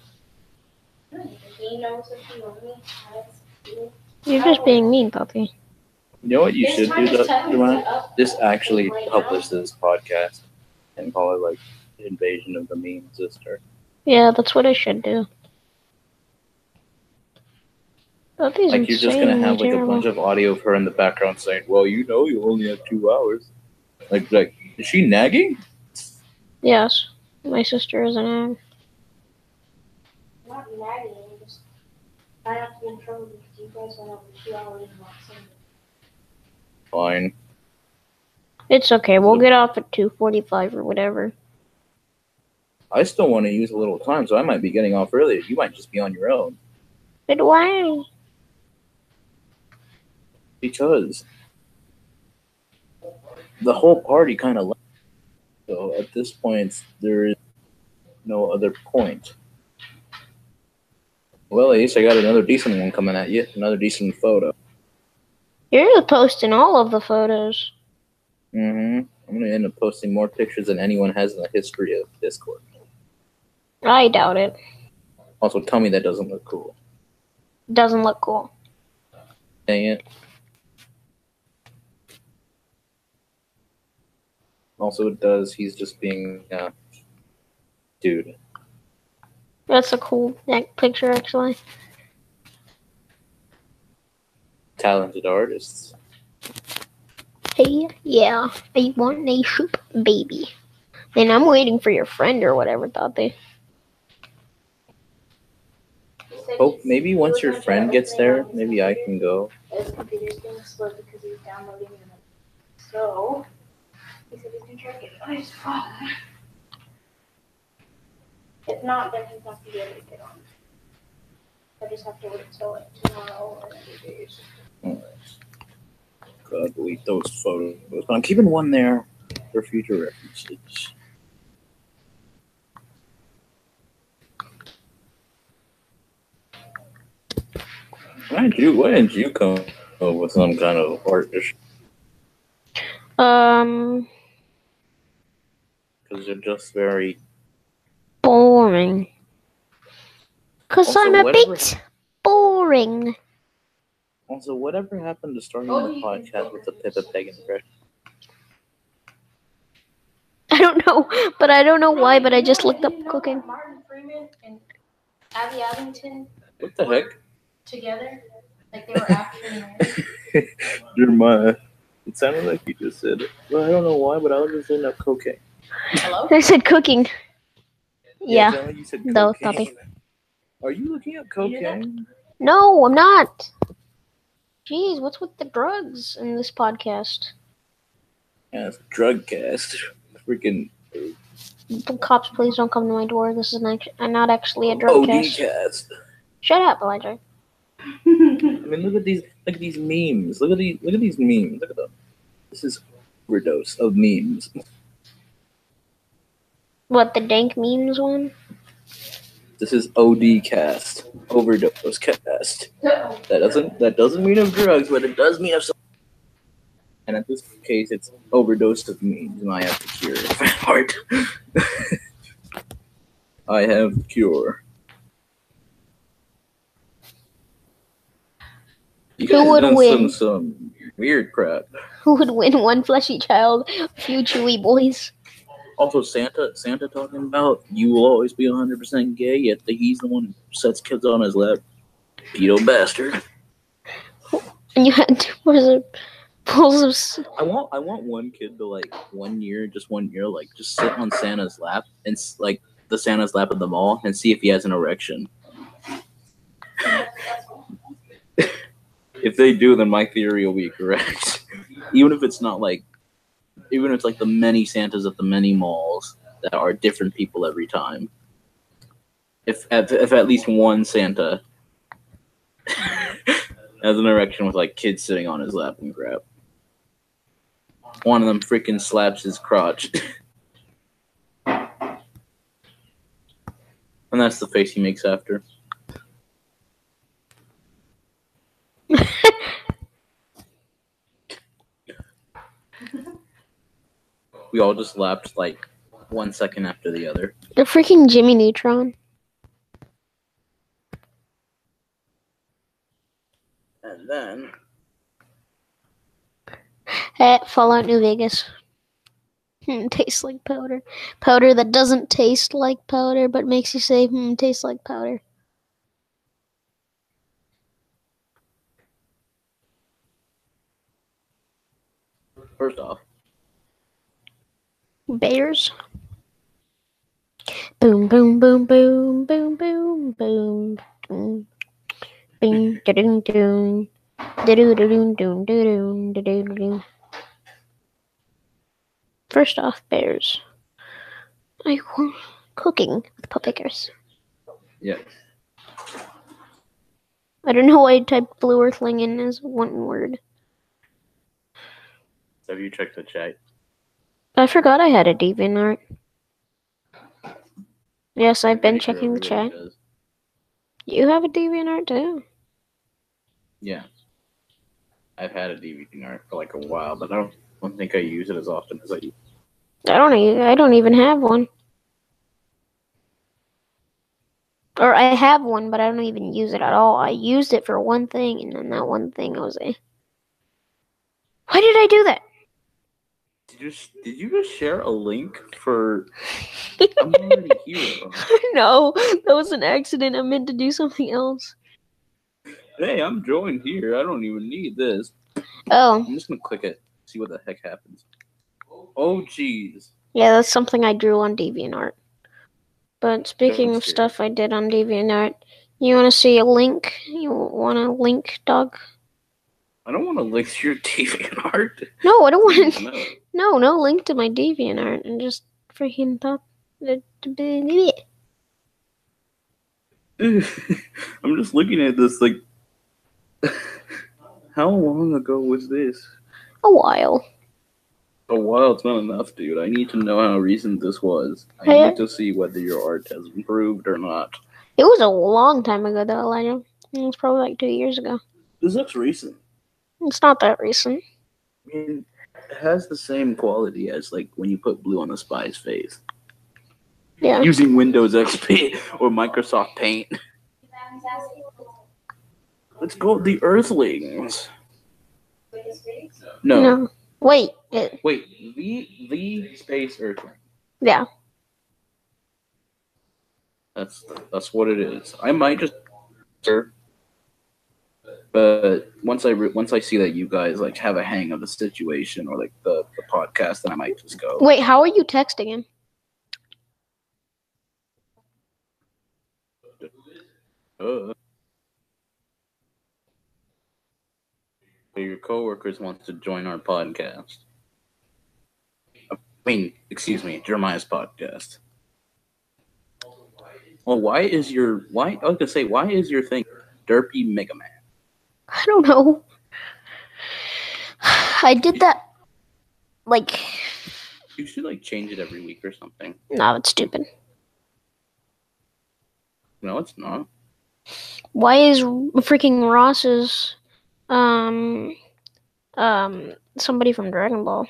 [1.57, 3.25] He knows that he only has
[3.63, 3.91] two.
[4.25, 5.53] You're just being mean, puppy.
[6.23, 7.79] You know what you His should time do, is though, technically Joanna?
[7.81, 9.21] up Just actually right now.
[9.21, 10.41] publish this podcast
[10.97, 11.59] and call it like
[11.99, 13.59] Invasion of the Mean Sister.
[14.05, 15.25] Yeah, that's what I should do.
[18.37, 20.91] Puppy's Like you're just gonna have like a bunch of audio of her in the
[20.91, 23.49] background saying, "Well, you know, you only have two hours."
[24.11, 25.57] Like, like is she nagging?
[26.61, 27.09] Yes,
[27.43, 28.57] my sister is an egg.
[30.47, 31.59] Not nagging, I'm just
[32.45, 35.13] I have to be in trouble because you guys went over two hours and not
[35.27, 35.41] saying
[36.91, 37.33] Fine.
[38.69, 39.17] It's okay.
[39.17, 41.33] We'll get off at two forty-five or whatever.
[42.91, 45.41] I still want to use a little time, so I might be getting off earlier.
[45.41, 46.57] You might just be on your own
[47.27, 48.03] But why?
[50.61, 51.23] Because
[53.61, 54.79] the whole party kind of left.
[55.67, 57.35] So at this point, there is
[58.25, 59.33] no other point.
[61.49, 63.45] Well, at least I got another decent one coming at you.
[63.55, 64.53] Another decent photo.
[65.71, 67.71] You're posting all of the photos.
[68.53, 69.05] Mm-hmm.
[69.27, 72.61] I'm gonna end up posting more pictures than anyone has in the history of Discord.
[73.83, 74.55] I doubt it.
[75.41, 76.75] Also, tell me that doesn't look cool.
[77.71, 78.51] Doesn't look cool.
[79.67, 80.03] Dang it.
[84.79, 85.53] Also, it does.
[85.53, 86.69] He's just being, uh,
[88.01, 88.35] dude.
[89.67, 90.37] That's a cool
[90.77, 91.57] picture, actually.
[94.77, 95.93] Talented artists.
[97.55, 100.47] Hey, yeah, I want a shoot baby.
[101.15, 103.33] And I'm waiting for your friend or whatever, thought they.
[106.29, 109.49] He Oh, maybe once your friend gets there, maybe I can go.
[109.71, 110.91] His computer's getting slow
[114.29, 114.35] because he's downloading them.
[114.35, 116.09] So he said he's gonna try to get it on his phone.
[118.67, 120.39] If not, then he's not gonna be able to get on.
[121.81, 124.41] I just have to wait until like tomorrow or any days.
[126.49, 127.75] God, delete those photos.
[127.89, 129.05] But I'm keeping one there
[129.51, 130.93] for future references.
[138.29, 138.75] Why didn't you?
[138.75, 139.59] Why didn't you come
[140.01, 141.31] up with some kind of art?
[143.17, 144.07] Um,
[146.09, 147.17] Because they're just very.
[148.21, 149.07] boring.
[150.69, 151.77] Cause I'm a whatever- bit
[152.23, 153.15] boring.
[154.27, 157.67] Also, whatever happened to starting Oh, the podcast with the Pippa Peg impression?
[160.51, 162.19] I don't know, but I don't know why.
[162.19, 163.37] But I just looked up You cooking.
[163.37, 164.59] that Martin Freeman and
[165.33, 166.27] Abby Abbington.
[166.59, 167.05] What the heck?
[167.65, 168.23] together?
[168.73, 170.49] Like they were actually married?
[170.97, 171.55] Jeremiah.
[172.05, 173.29] It sounded like you just said it.
[173.49, 175.37] Well, I don't know why, but I was just looking up cocaine.
[175.91, 176.27] Hello?
[176.31, 177.05] I said cooking.
[177.05, 177.11] it
[178.21, 178.51] Yeah.
[178.51, 179.75] sounded like you said No, cocaine.
[180.63, 182.05] Are you looking up cocaine?
[182.39, 183.49] No, I'm not.
[184.69, 187.27] Jeez, what's with the drugs in this podcast?
[188.53, 189.77] Yeah, it's a drug cast.
[190.27, 190.69] Freaking
[191.69, 193.33] The cops, please don't come to my door.
[193.33, 195.37] This is not, not actually a drug cast.
[195.37, 195.93] cast.
[196.41, 197.17] Shut up, Elijah.
[197.79, 200.41] I mean, look at these, look at these memes.
[200.41, 201.61] Look at these, look at these memes.
[201.61, 201.91] Look at them.
[202.49, 202.79] This is
[203.29, 204.49] overdose of memes.
[206.89, 208.31] What, the dank memes one?
[209.59, 212.69] This is OD cast, overdose cast.
[212.81, 215.63] That doesn't that doesn't mean of drugs, but it does mean of.
[215.63, 215.75] Some-
[217.07, 220.15] and in this case, it's overdose of memes, and I have the cure.
[220.39, 220.93] Heart.
[223.47, 224.63] I have the cure.
[229.17, 230.09] You Who would win?
[230.09, 231.65] Some, some weird crap.
[232.03, 235.11] Who would win one fleshy child, few chewy boys?
[235.77, 240.07] Also, Santa, Santa talking about you will always be 100% gay, yet the, he's the
[240.07, 241.59] one who sets kids on his lap.
[242.33, 243.21] Pedo bastard.
[244.75, 245.83] And you had two pulls of,
[246.45, 250.09] pulls of s- I want, I want one kid to like one year, just one
[250.11, 254.01] year, like just sit on Santa's lap and like the Santa's lap at the mall
[254.03, 255.29] and see if he has an erection.
[259.23, 261.43] If they do, then my theory will be correct.
[261.91, 262.83] even if it's not like,
[263.71, 267.45] even if it's like the many Santas at the many malls that are different people
[267.45, 268.09] every time.
[269.45, 271.41] If if, if at least one Santa
[272.67, 276.21] has an erection with like kids sitting on his lap and crap.
[278.03, 279.91] One of them freaking slaps his crotch.
[281.45, 281.91] and
[284.11, 285.43] that's the face he makes after.
[294.57, 295.69] We all just left like
[296.09, 297.35] one second after the other.
[297.55, 298.95] the freaking Jimmy Neutron.
[303.83, 304.49] And then
[307.19, 308.45] At Fallout New Vegas.
[309.65, 310.81] Hmm, tastes like powder.
[311.19, 315.21] Powder that doesn't taste like powder, but makes you say, hmm, tastes like powder.
[322.57, 322.99] first off,
[325.09, 325.71] Bears.
[327.79, 330.77] Boom, boom, boom, boom, boom, boom, boom,
[331.09, 331.47] boom.
[332.41, 333.87] Bing, da doom, doom.
[334.45, 336.83] Da doo, da doom, doom, da doom, da doo, da doom.
[339.29, 340.41] First off, bears.
[341.65, 342.15] I want
[342.55, 343.89] cooking with puppikers.
[344.81, 344.97] yeah.
[347.45, 350.19] I don't know why I typed Blue Earthling in as one word.
[352.49, 353.37] Have you checked the chat?
[354.37, 355.79] I forgot I had a DeviantArt.
[358.15, 359.51] Yes, I've been sure checking the chat.
[359.51, 359.75] does.
[360.85, 362.23] You have a DeviantArt too?
[363.61, 363.83] Yeah.
[365.17, 368.29] I've had a DeviantArt for like a while, but I don't, don't think I use
[368.29, 369.15] it as often as I used.
[369.89, 370.13] I don't.
[370.41, 371.47] I don't even have one.
[374.79, 376.97] Or I have one, but I don't even use it at all.
[376.97, 379.75] I used it for one thing, and then that one thing I was a.
[381.49, 382.21] Why did I do that?
[383.57, 386.05] Did you did you just share a link for?
[387.01, 387.95] I'm already here.
[388.53, 390.15] no, that was an accident.
[390.15, 391.55] I meant to do something else.
[392.77, 393.97] Hey, I'm joined here.
[393.97, 395.11] I don't even need this.
[395.71, 396.81] Oh, I'm just gonna click it.
[397.05, 398.05] See what the heck happens.
[398.95, 399.89] Oh jeez.
[400.13, 401.93] yeah, that's something I drew on DeviantArt.
[402.99, 405.33] But speaking of stuff I did on DeviantArt,
[405.79, 406.93] you want to see a link?
[407.07, 408.77] You want a link, dog?
[409.87, 411.87] I don't want to link to your DeviantArt.
[412.03, 412.81] No, I don't want.
[412.81, 413.05] No.
[413.37, 416.41] No, no link to my DeviantArt and just freaking talk.
[420.19, 420.41] I'm
[421.37, 422.37] just looking at this like.
[424.55, 426.03] How long ago was this?
[426.63, 427.23] A while.
[428.29, 429.59] A while, it's not enough, dude.
[429.59, 431.45] I need to know how recent this was.
[431.61, 431.87] I Hey.
[431.89, 434.33] need to see whether your art has improved or not.
[434.77, 436.63] It was a long time ago, though, Elijah.
[436.91, 438.19] It was probably like two years ago.
[438.61, 439.35] This looks recent.
[440.01, 441.03] It's not that recent.
[441.71, 442.05] I mean,
[442.59, 445.99] has the same quality as like when you put blue on the spy's face
[447.19, 447.41] Yeah.
[447.41, 450.07] using Windows XP or Microsoft Paint.
[452.79, 454.49] Let's go, the Earthlings.
[456.43, 456.87] No, No.
[457.19, 457.49] Wait.
[457.71, 460.33] It, wait, the the space Earthling.
[460.81, 461.05] yeah.
[463.75, 465.15] That's that's what it is.
[465.21, 465.73] I might just.
[466.43, 466.71] Sir,
[468.31, 471.39] But once I re- once I see that you guys like have a hang of
[471.39, 474.37] the situation or like the, the podcast, then I might just go.
[474.41, 475.65] Wait, how are you texting him?
[480.79, 481.13] Uh.
[484.95, 487.37] Your coworkers wants to join our podcast.
[489.11, 491.59] I mean, excuse me, Jeremiah's podcast.
[493.85, 495.17] Well, why is your why?
[495.21, 496.43] I was gonna say, why is your thing
[496.87, 497.69] Derpy Mega Man?
[498.49, 499.23] I don't know.
[501.43, 502.09] I did that
[503.05, 503.39] like
[504.37, 506.15] You should like change it every week or something.
[506.31, 507.03] no, it's stupid.
[509.61, 510.27] No, it's not.
[511.33, 513.55] Why is freaking Ross's
[514.09, 514.95] um
[515.75, 517.67] um somebody from Dragon Ball?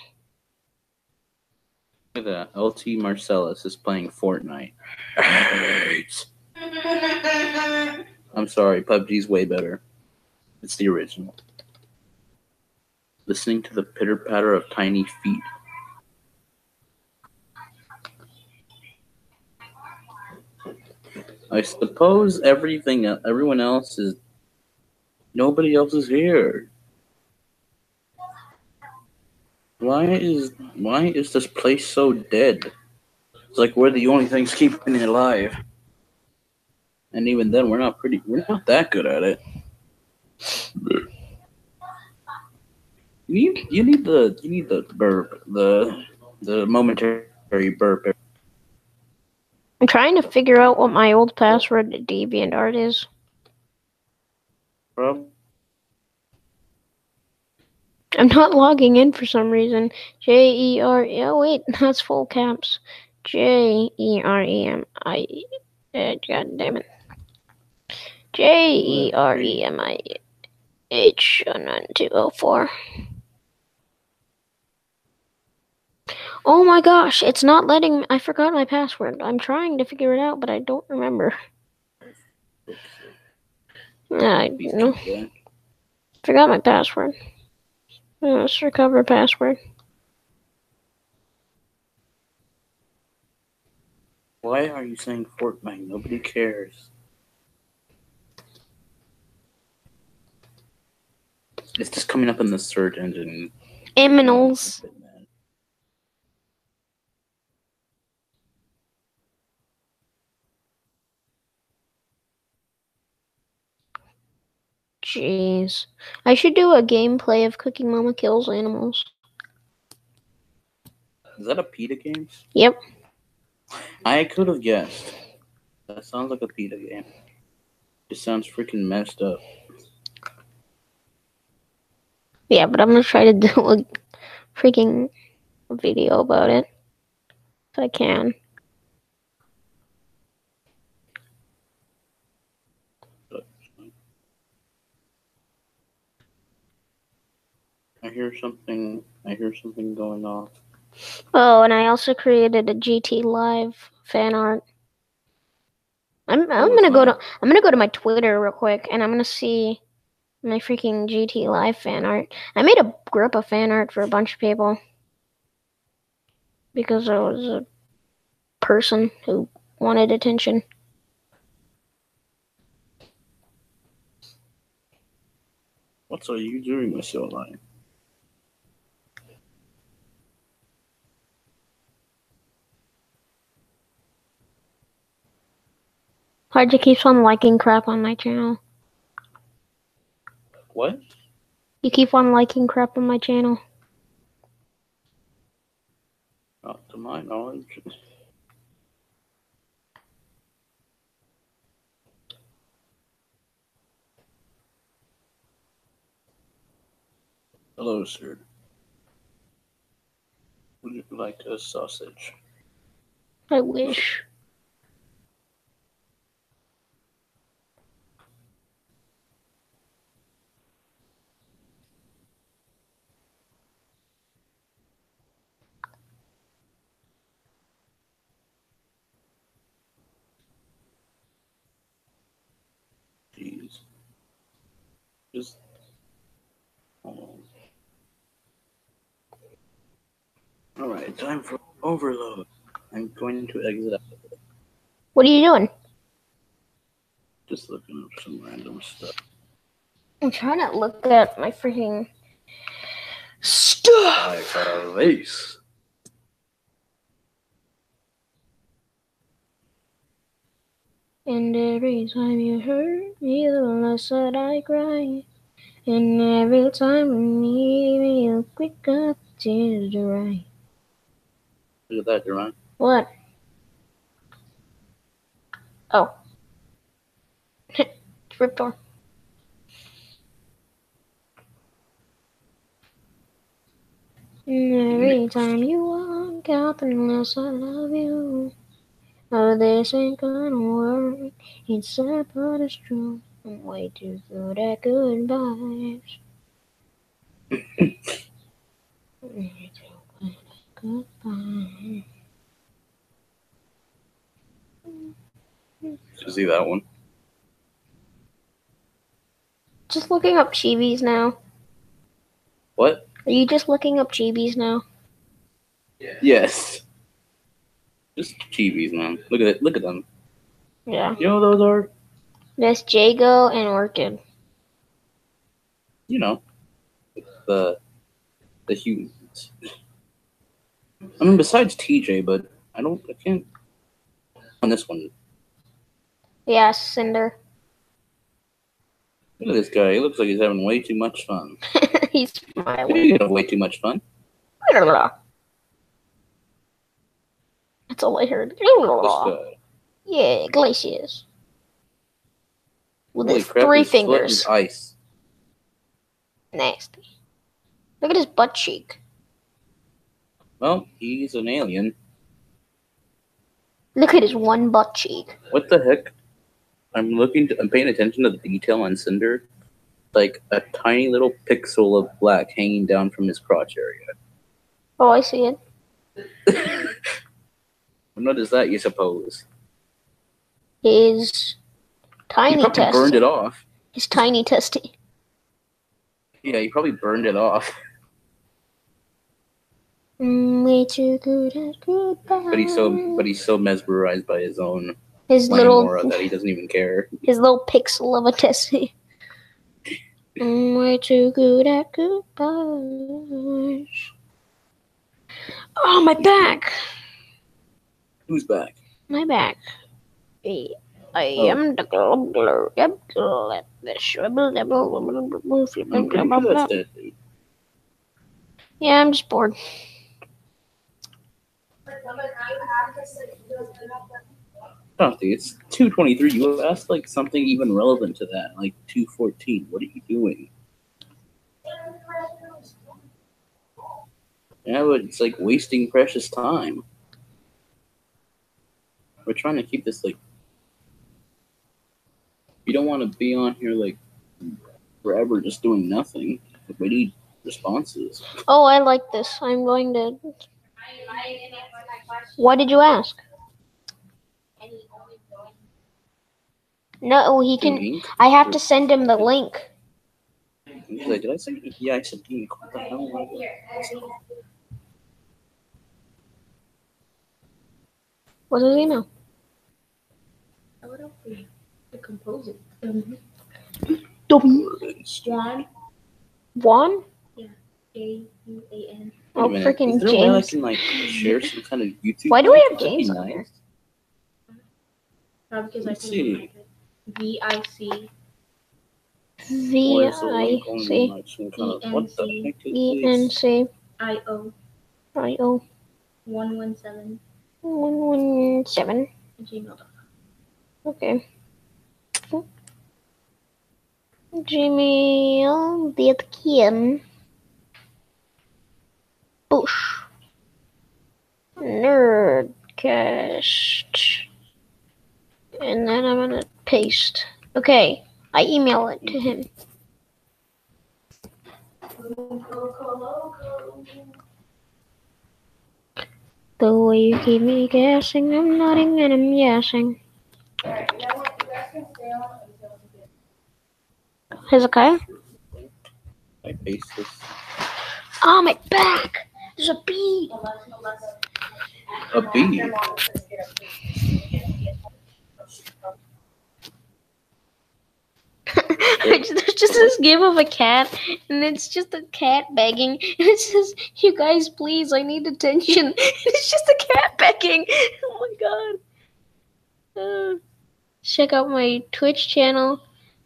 [2.16, 2.60] Look at that.
[2.60, 4.74] LT Marcellus is playing Fortnite.
[5.18, 6.28] Hates.
[8.34, 9.82] I'm sorry, PUBG's way better.
[10.62, 11.36] It's the original.
[13.26, 15.43] Listening to the pitter patter of tiny feet.
[21.52, 24.15] I suppose everything, everyone else is.
[25.34, 26.70] Nobody else is here.
[29.80, 32.72] Why is why is this place so dead?
[33.50, 35.56] It's like we're the only things keeping it alive.
[37.13, 38.22] And even then, we're not pretty.
[38.26, 39.41] We're not that good at it.
[43.28, 46.06] You need you need the you need the burp the
[46.41, 48.15] the momentary burp.
[49.82, 53.06] I'm trying to figure out what my old password to DeviantArt is.
[54.95, 55.28] Bro.
[58.17, 59.91] I'm not logging in for some reason.
[60.21, 62.80] J E R oh wait, that's full caps.
[63.26, 65.28] J E R E M I
[65.93, 66.88] uh, God damn it.
[68.32, 69.97] J E R E M I
[70.89, 72.69] H nine two oh four.
[76.45, 79.21] Oh my gosh, it's not letting I forgot my password.
[79.21, 81.34] I'm trying to figure it out, but I don't remember.
[84.10, 84.95] I no,
[86.23, 87.13] forgot my password.
[88.21, 89.58] Hmm, let's recover password.
[94.41, 95.88] Why are you saying Fortnite?
[95.88, 96.89] Nobody cares.
[101.78, 103.52] It's just coming up in the search engine.
[103.96, 104.84] Aminals.
[115.06, 115.86] Jeez.
[116.26, 119.06] I should do a gameplay of Cooking Mama Kills Animals.
[121.40, 122.28] Is that a PETA game?
[122.54, 122.78] Yep.
[124.04, 125.13] I could have guessed.
[125.88, 127.06] That sounds like a PETA game.
[128.10, 129.40] It sounds freaking messed up.
[132.50, 133.78] Yeah, but I'm gonna try to do a
[134.56, 135.10] freaking
[135.72, 136.68] video about it.
[137.74, 138.34] If I can.
[148.04, 149.04] I hear something.
[149.26, 150.50] I hear something going off.
[151.34, 154.64] Oh, and I also created a GT Live fan art.
[156.28, 159.02] I'm I'm Oh, gonna go to I'm gonna go to my Twitter real quick and
[159.04, 159.82] I'm gonna see
[160.43, 162.34] my freaking GT Live fan art.
[162.56, 164.78] I made a group of fan art for a bunch of people
[166.73, 167.65] because I was a
[168.60, 170.63] person who wanted attention.
[176.08, 177.58] What are you doing with your life?
[186.54, 188.60] Hardja keeps on liking crap on my channel.
[190.78, 190.99] What?
[191.82, 193.57] You keep on liking crap on my channel.
[196.63, 197.82] Not to my knowledge.
[207.75, 208.38] Hello, sir.
[210.84, 212.34] Would you like a sausage?
[213.49, 214.21] I wish.
[233.38, 233.80] Jeez.
[235.34, 235.57] Just.
[237.03, 237.43] Hold
[240.78, 240.84] on.
[240.84, 242.47] Alright, time for overload.
[242.93, 244.01] I'm going to exit out.
[245.13, 245.69] What are you doing?
[247.47, 249.15] Just looking up some random stuff.
[250.21, 252.07] I'm trying to look at my freaking
[253.41, 254.55] stuff.
[254.55, 255.57] A vase.
[261.25, 265.23] And every time you hurt me, the less that I cry.
[265.86, 270.47] And every time you need me, you quick up tears to dry.
[271.90, 272.54] Look at that, Jerome.
[272.78, 273.08] What?
[275.92, 276.14] Oh.
[278.40, 278.62] Ripped.
[284.46, 288.52] And every time you walk out, the less I love you.
[289.32, 291.32] Oh, this ain't gonna work.
[291.68, 293.22] It's sad, but it's true.
[293.46, 296.18] I'm way too good at goodbyes.
[300.88, 302.04] Way too good at goodbyes.
[305.82, 306.82] Did you see that one?
[309.90, 311.38] Just looking up chibis now.
[312.76, 313.08] What?
[313.26, 314.84] Are you just looking up chibis now?
[316.22, 316.82] Yes.
[318.18, 319.20] Just chibis, man.
[319.30, 319.64] Look at it.
[319.64, 320.06] Look at them.
[320.86, 321.16] Yeah.
[321.20, 321.90] You know what those are?
[322.58, 324.20] That's Jago and Orchid.
[326.08, 326.42] You know,
[327.48, 327.78] the
[328.68, 329.52] the humans.
[331.02, 332.45] I mean, besides TJ, but
[332.76, 333.02] I don't.
[333.10, 333.45] I can't.
[334.64, 335.10] On this one,
[336.48, 337.38] Yeah, Cinder.
[339.39, 339.93] look at this guy.
[339.93, 341.58] He looks like he's having way too much fun.
[342.12, 343.20] He's smiling.
[343.20, 344.02] have way too much fun.
[344.72, 345.14] That's
[348.04, 348.60] all I heard.
[350.10, 351.24] Yeah, Glacius.
[353.14, 354.45] With Holy his crap, three fingers.
[354.48, 354.95] ice.
[356.54, 357.04] Nasty.
[358.02, 359.02] Look at his butt cheek.
[360.60, 361.93] Well, he's an alien.
[363.95, 365.38] Look at his one butt cheek.
[365.51, 366.14] What the heck?
[366.93, 367.47] I'm looking.
[367.47, 369.47] To, I'm paying attention to the detail on Cinder.
[370.14, 374.05] Like a tiny little pixel of black hanging down from his crotch area.
[374.99, 375.60] Oh, I see it.
[378.16, 378.70] what is that?
[378.70, 379.45] You suppose?
[380.82, 381.55] His
[382.30, 382.58] tiny.
[382.58, 382.97] He probably testy.
[382.97, 383.66] burned it off.
[383.91, 384.93] His tiny testy.
[386.43, 387.72] Yeah, he probably burned it off.
[390.22, 392.43] Mm, way too good at goodbye.
[392.49, 394.95] But he's so, but he's so mesmerized by his own
[395.28, 397.07] his little aura that he doesn't even care.
[397.22, 398.95] his little pixel of a testy.
[400.39, 403.88] I'm way too good at goodbyes.
[405.78, 406.72] Oh, my back.
[408.28, 408.76] Who's back?
[409.09, 409.57] My back.
[410.45, 410.68] I
[411.13, 411.47] I Oh.
[411.49, 412.72] am the globler.
[412.76, 414.97] Yep, let the shrivel devil.
[414.97, 416.88] I'm pretty sure that's dead.
[416.95, 417.13] dude.
[418.80, 419.55] Yeah, I'm just bored.
[424.98, 426.32] Dante, it's two twenty three.
[426.32, 429.68] You asked like something even relevant to that, like two fourteen.
[429.70, 430.50] What are you doing?
[434.66, 436.84] Yeah, but it's like wasting precious time.
[439.26, 440.18] We're trying to keep this like.
[442.66, 443.98] You don't want to be on here like
[445.04, 446.40] forever just doing nothing.
[446.80, 447.14] We need
[447.46, 448.22] responses.
[448.48, 449.40] Oh, I like this.
[449.42, 450.20] I'm going to.
[452.36, 453.22] What did you ask?
[457.02, 458.02] No, he can.
[458.20, 459.70] I have to send him the link.
[460.88, 461.62] He's like, did I say?
[461.80, 462.50] Yeah, I said ink.
[462.60, 463.08] What the hell?
[468.50, 469.06] What does he know?
[470.82, 471.46] I would help you
[471.92, 472.60] to compose it.
[472.84, 473.18] Um,
[475.04, 475.66] Swan.
[476.56, 477.04] Juan?
[477.94, 479.12] J U A N.
[479.38, 479.68] Wait a Oh, minute.
[479.78, 482.30] freaking Is there a way I can like share some kind of YouTube?
[482.30, 482.72] Why do we link?
[482.72, 483.28] have That'd be James on nice.
[483.34, 483.46] here?
[485.52, 486.50] Not because Let's I see.
[487.06, 488.10] can V I C
[489.48, 492.46] V Or is there I like only, C like, some kind of- what the ENC.
[492.46, 493.38] heck is E N this?
[493.38, 493.68] C
[494.00, 494.52] I O
[495.16, 495.62] I O
[496.26, 497.20] one one seven
[497.62, 499.08] one one seven.
[499.40, 499.88] at gmail.com.
[500.88, 501.28] Okay.
[504.34, 507.02] Gmail Bitkin
[509.50, 510.02] Bush
[511.58, 512.58] Nerdcast
[515.62, 517.26] and then I'm gonna paste.
[517.56, 519.43] Okay, I email it to him.
[526.60, 530.00] The way you keep me guessing, I'm nodding and I'm yesing.
[534.50, 535.00] Hezekiah?
[536.45, 537.08] I paste this.
[538.24, 539.26] Oh, my back!
[539.58, 540.32] There's a bee!
[542.14, 542.62] A bee.
[549.03, 550.93] There's just this gif of a cat,
[551.30, 552.91] and it's just a cat begging.
[552.91, 557.66] And it says, "You guys, please, I need attention." It's just a cat begging.
[558.05, 558.34] Oh my
[559.95, 560.01] god.
[560.01, 560.36] Uh,
[561.01, 562.80] check out my Twitch channel.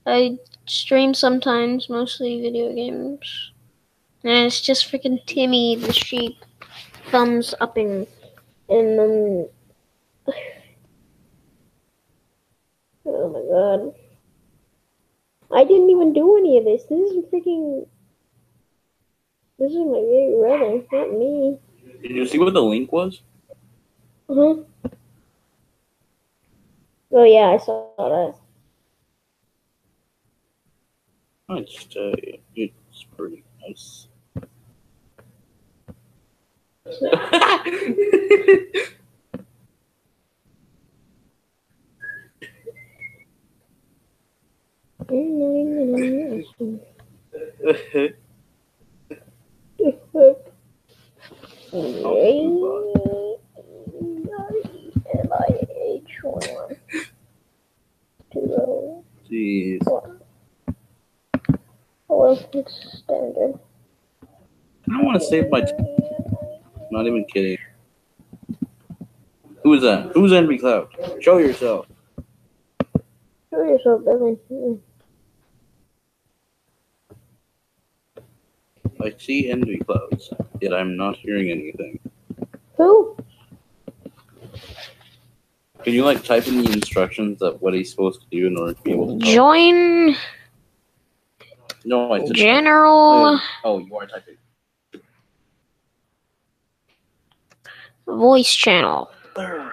[0.06, 3.51] I stream sometimes, mostly video games.
[4.24, 6.38] And it's just freaking Timmy the sheep,
[7.10, 8.08] thumbs upping,
[8.70, 9.48] and um.
[13.04, 13.96] Oh my god.
[15.54, 16.84] I didn't even do any of this.
[16.84, 17.88] This is freaking.
[19.58, 21.58] This is my baby brother, not me.
[22.02, 23.22] Did you see what the link was?
[24.30, 24.56] Uh huh.
[27.12, 28.36] Oh yeah, I saw that.
[31.50, 32.16] It's, uh,
[32.56, 34.08] it's pretty nice.
[59.30, 59.80] Jeez.
[62.10, 63.60] Oh, it's standard.
[64.22, 64.28] I
[64.88, 65.62] don't want to save my.
[65.62, 66.01] T-
[66.92, 67.58] not even kidding.
[69.64, 70.12] Who is that?
[70.14, 70.90] Who's Envy Cloud?
[71.20, 71.88] Show yourself.
[73.50, 74.82] Show yourself, Devin.
[79.02, 82.00] I see Envy Clouds, yet I'm not hearing anything.
[82.78, 83.18] Who?
[85.84, 88.74] Can you like type in the instructions of what he's supposed to do in order
[88.74, 89.20] to be able to?
[89.20, 89.34] talk?
[89.34, 90.16] Join
[91.86, 92.36] No, I said.
[92.36, 94.38] general Oh, you are typing.
[98.16, 99.12] Voice channel.
[99.38, 99.72] Alright.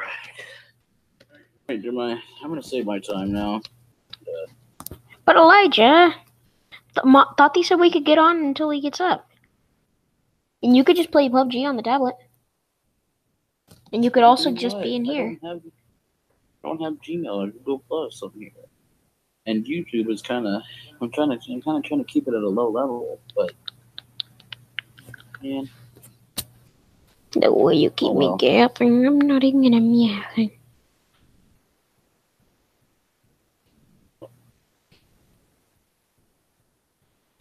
[1.68, 2.12] Wait, do my,
[2.42, 3.60] I'm gonna save my time now.
[5.24, 6.14] But Elijah,
[6.94, 9.28] th- Ma- Tati said we could get on until he gets up.
[10.62, 12.14] And you could just play PUBG on the tablet.
[13.92, 14.84] And you could also just what?
[14.84, 15.38] be in I here.
[15.42, 15.72] Don't have,
[16.64, 18.50] I don't have Gmail or Google Plus on here.
[19.46, 20.62] And YouTube is kind of,
[21.00, 23.52] I'm trying to, I'm kind of trying to keep it at a low level, but
[25.42, 25.68] man,
[27.32, 28.36] The way you keep Oh, well.
[28.36, 30.22] me gapping, I'm not even gonna meow.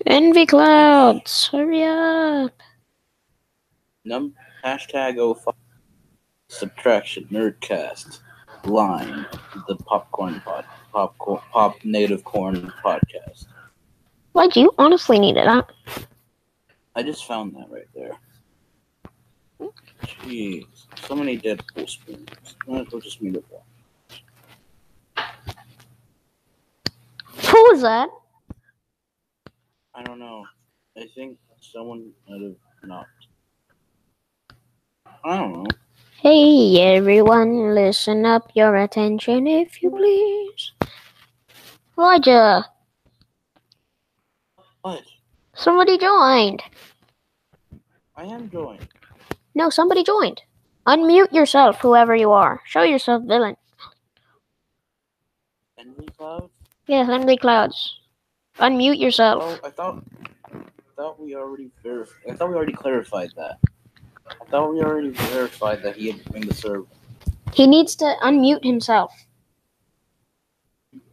[0.05, 2.51] Envy clouds, hurry up!
[4.05, 4.33] num
[4.63, 5.53] hashtag 05
[6.47, 8.19] subtraction nerdcast
[8.63, 9.25] line
[9.67, 10.63] the popcorn pod
[10.93, 13.47] popcorn pop native corn podcast.
[14.31, 15.45] Why'd you honestly need it?
[15.47, 15.63] Huh?
[16.95, 18.17] I just found that right there.
[20.03, 20.65] Jeez,
[21.07, 22.27] so many Deadpool spoons.
[22.67, 23.63] Might as well just meet it one.
[27.25, 28.09] Who was that?
[29.95, 30.45] I don't know.
[30.97, 33.27] I think someone might have knocked.
[35.23, 35.65] I don't know.
[36.19, 40.71] Hey everyone, listen up your attention if you please.
[41.97, 42.65] Elijah,
[44.81, 45.01] What?
[45.55, 46.61] somebody joined.
[48.15, 48.87] I am joined.
[49.57, 50.43] No, somebody joined.
[50.85, 52.61] Unmute yourself, whoever you are.
[52.63, 53.57] Show yourself, villain.
[55.79, 56.51] Envy Cloud?
[56.85, 57.99] Yes, Envy Clouds.
[58.59, 59.41] Unmute yourself.
[59.43, 60.03] Oh, I thought.
[60.53, 60.59] I
[60.95, 63.57] thought we already verif- I thought we already clarified that.
[64.29, 66.85] I thought we already verified that he had joined the server.
[67.51, 69.11] He needs to unmute himself.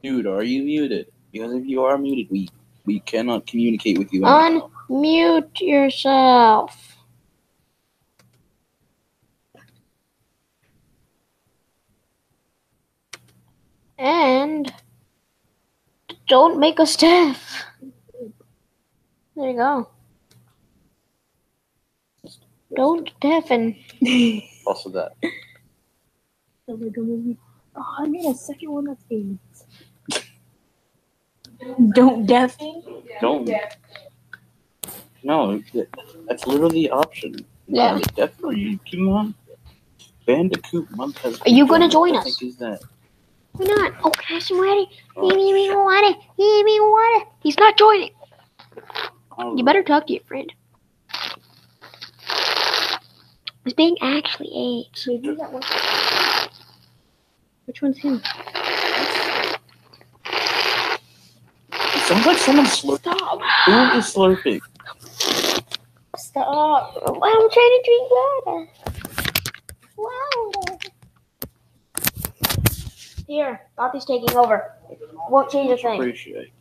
[0.02, 1.06] Dude, are you muted?
[1.32, 2.50] Because if you are muted, we
[2.84, 4.26] we cannot communicate with you.
[4.26, 4.70] anyhow.
[4.90, 6.93] Mute yourself.
[14.04, 14.70] And
[16.28, 17.64] don't make us deaf.
[19.34, 19.88] There you go.
[22.76, 23.74] Don't deafen.
[24.66, 25.12] Also that.
[26.68, 29.38] Oh, I made a second one that's famous.
[31.94, 32.82] Don't deafen.
[33.22, 33.50] Don't.
[35.22, 35.62] No,
[36.28, 37.46] that's literally the option.
[37.68, 37.98] Yeah.
[38.14, 38.80] Definitely.
[38.90, 39.34] Come on.
[40.26, 41.40] Bandicoot month has.
[41.40, 42.24] Are you gonna join us?
[42.24, 42.82] heck Is that?
[43.56, 43.92] Why not?
[44.02, 44.88] Oh, can I have some ready?
[45.16, 46.18] Oh, Give me water.
[46.36, 47.26] Give me water.
[47.40, 48.10] He's not joining.
[49.30, 49.64] all You oh.
[49.64, 50.52] better talk to your friend.
[53.64, 55.04] He's being actually eight.
[55.06, 55.62] Wait, who's that one?
[57.66, 58.20] Which one's him?
[61.72, 62.98] It sounds like someone's slurping.
[62.98, 63.40] Stop!
[63.66, 64.60] Who is slurping?
[66.16, 66.96] Stop!
[67.06, 68.68] I'm trying to drink water.
[69.96, 70.33] Water.
[73.26, 74.72] Here, Bobby's taking over.
[75.30, 76.00] Won't change a thing.
[76.00, 76.52] Appreciate.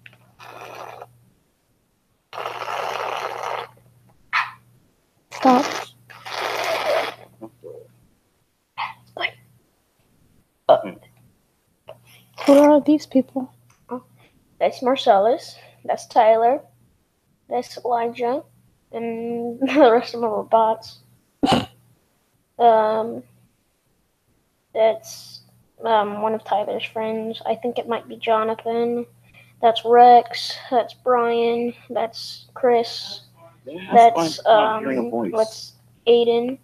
[5.32, 5.66] Stop.
[9.14, 9.34] What?
[12.46, 13.54] Who are these people?
[13.90, 14.04] Oh,
[14.60, 15.56] that's Marcellus.
[15.84, 16.62] That's Tyler.
[17.50, 18.44] That's Elijah,
[18.94, 21.00] and the rest of them are bots.
[22.58, 23.22] um,
[24.74, 25.43] that's
[25.84, 27.42] um, one of Tyler's friends.
[27.46, 29.06] I think it might be Jonathan.
[29.62, 30.58] That's Rex.
[30.70, 31.74] That's Brian.
[31.90, 33.22] That's Chris.
[33.94, 35.32] That's I'm hearing a um, voice.
[35.32, 35.74] what's
[36.08, 36.58] Aiden.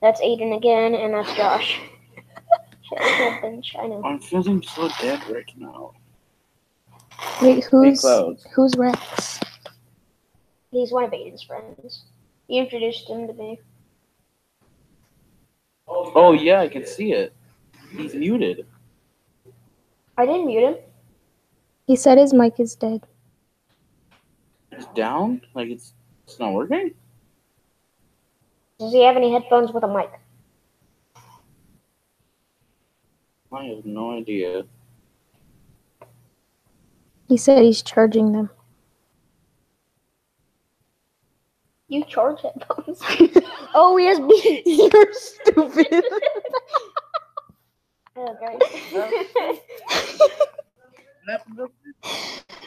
[0.00, 1.78] That's Aiden again, and that's Josh.
[2.92, 4.02] I can't bench, I know.
[4.04, 5.92] I'm feeling so dead right now.
[7.42, 8.02] Wait, who's
[8.54, 9.40] who's Rex?
[10.70, 12.04] He's one of Aiden's friends.
[12.46, 13.60] He introduced him to me.
[15.86, 17.34] Oh yeah, I can see it.
[17.96, 18.66] He's muted.
[20.16, 20.76] I didn't mute him.
[21.86, 23.02] He said his mic is dead.
[24.72, 25.40] It's down.
[25.54, 26.92] Like it's it's not working.
[28.78, 30.10] Does he have any headphones with a mic?
[33.50, 34.64] I have no idea.
[37.28, 38.50] He said he's charging them.
[41.88, 43.00] You charge headphones.
[43.74, 44.94] oh, he has beats.
[44.94, 46.04] You're stupid.
[48.20, 49.60] Oh, great.